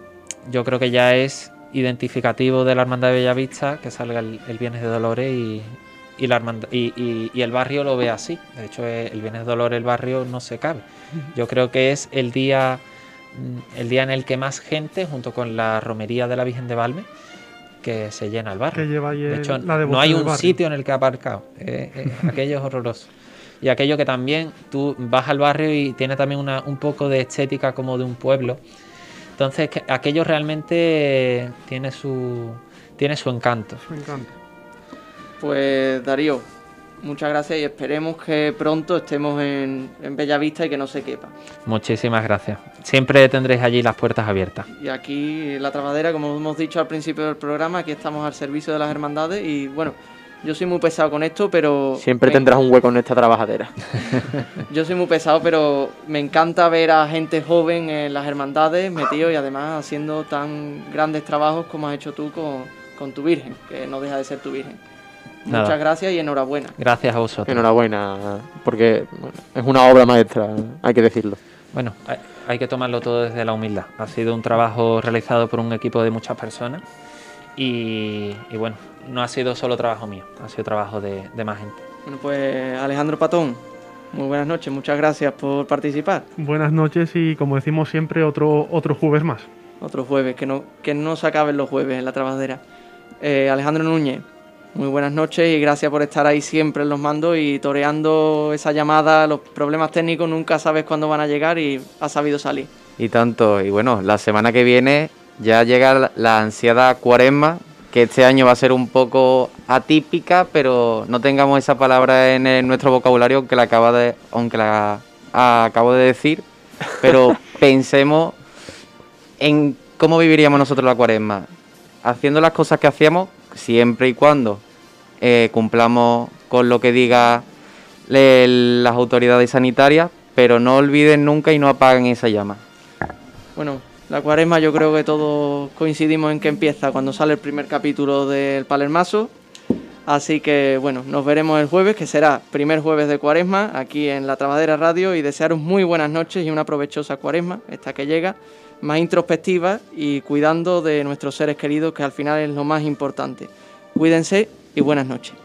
[0.51, 4.81] yo creo que ya es identificativo de la Hermandad de Bellavista que salga el, Viernes
[4.81, 8.37] de Dolores y, la y, el barrio lo ve así.
[8.55, 10.81] De hecho, eh, el Viernes de Dolores, el barrio no se cabe.
[11.35, 12.79] Yo creo que es el día,
[13.37, 16.67] mm, el día en el que más gente, junto con la romería de la Virgen
[16.67, 17.03] de Valme,
[17.81, 19.01] que se llena el barrio.
[19.03, 21.43] de hecho, no hay un sitio en el que ha aparcado.
[21.59, 23.07] Eh, eh, aquello es horroroso.
[23.61, 27.21] Y aquello que también tú vas al barrio y tiene también una, un poco de
[27.21, 28.57] estética como de un pueblo
[29.33, 32.51] entonces, aquello realmente tiene su,
[32.95, 33.77] tiene su encanto.
[33.87, 34.31] Su encanto.
[35.41, 36.39] Pues Darío,
[37.01, 41.29] muchas gracias y esperemos que pronto estemos en, en Bellavista y que no se quepa.
[41.65, 42.59] Muchísimas gracias.
[42.83, 44.67] Siempre tendréis allí las puertas abiertas.
[44.79, 48.71] Y aquí la trabadera, como hemos dicho al principio del programa, aquí estamos al servicio
[48.71, 49.95] de las hermandades y bueno,
[50.43, 51.95] yo soy muy pesado con esto, pero...
[51.99, 53.69] Siempre tendrás un hueco en esta trabajadera.
[54.71, 59.31] Yo soy muy pesado, pero me encanta ver a gente joven en las hermandades metido
[59.31, 64.01] y además haciendo tan grandes trabajos como has hecho tú con, tu Virgen, que no
[64.01, 64.77] deja de ser tu Virgen.
[65.45, 66.69] Muchas gracias y enhorabuena.
[66.77, 67.49] Gracias a vosotros.
[67.49, 69.05] Enhorabuena, porque
[69.53, 70.49] es una obra maestra,
[70.81, 71.37] hay que decirlo.
[71.73, 71.93] Bueno,
[72.47, 73.85] hay que tomarlo todo desde la humildad.
[73.97, 76.81] Ha sido un trabajo realizado por un equipo de muchas personas
[77.55, 78.75] y, bueno,
[79.07, 81.75] no ha sido solo trabajo mío, ha sido trabajo de, más gente.
[82.03, 83.55] Bueno, pues Alejandro Patón,
[84.11, 86.23] muy buenas noches, muchas gracias por participar.
[86.37, 89.41] Buenas noches y como decimos siempre, otro, otro jueves más.
[89.81, 92.61] Otro jueves, que no, que no se acaben los jueves en la trabajadera.
[93.21, 94.21] Eh, Alejandro Núñez,
[94.75, 98.71] muy buenas noches y gracias por estar ahí siempre en los mandos y toreando esa
[98.71, 99.27] llamada.
[99.27, 102.67] Los problemas técnicos nunca sabes cuándo van a llegar y ha sabido salir.
[102.97, 105.09] Y tanto, y bueno, la semana que viene
[105.39, 107.57] ya llega la ansiada cuaresma,
[107.91, 112.67] que este año va a ser un poco atípica, pero no tengamos esa palabra en,
[112.67, 114.99] nuestro vocabulario, aunque la, acaba de, aunque la
[115.31, 116.43] acabo de decir,
[117.01, 118.33] pero pensemos
[119.39, 121.45] en cómo viviríamos nosotros la cuaresma,
[122.03, 124.59] haciendo las cosas que hacíamos siempre y cuando
[125.21, 127.43] eh, cumplamos con lo que diga
[128.07, 132.57] las autoridades sanitarias, pero no olviden nunca y no apaguen esa llama.
[133.55, 133.79] Bueno,
[134.13, 138.27] la cuaresma yo creo que todos coincidimos en que empieza cuando sale el primer capítulo
[138.27, 139.27] del Palermaso.
[140.05, 144.27] Así que bueno, nos veremos el jueves, que será primer jueves de cuaresma, aquí en
[144.27, 148.35] la Trabadera Radio, y desearos muy buenas noches y una provechosa cuaresma, esta que llega,
[148.81, 153.49] más introspectiva y cuidando de nuestros seres queridos, que al final es lo más importante.
[153.95, 155.42] Cuídense y buenas noches.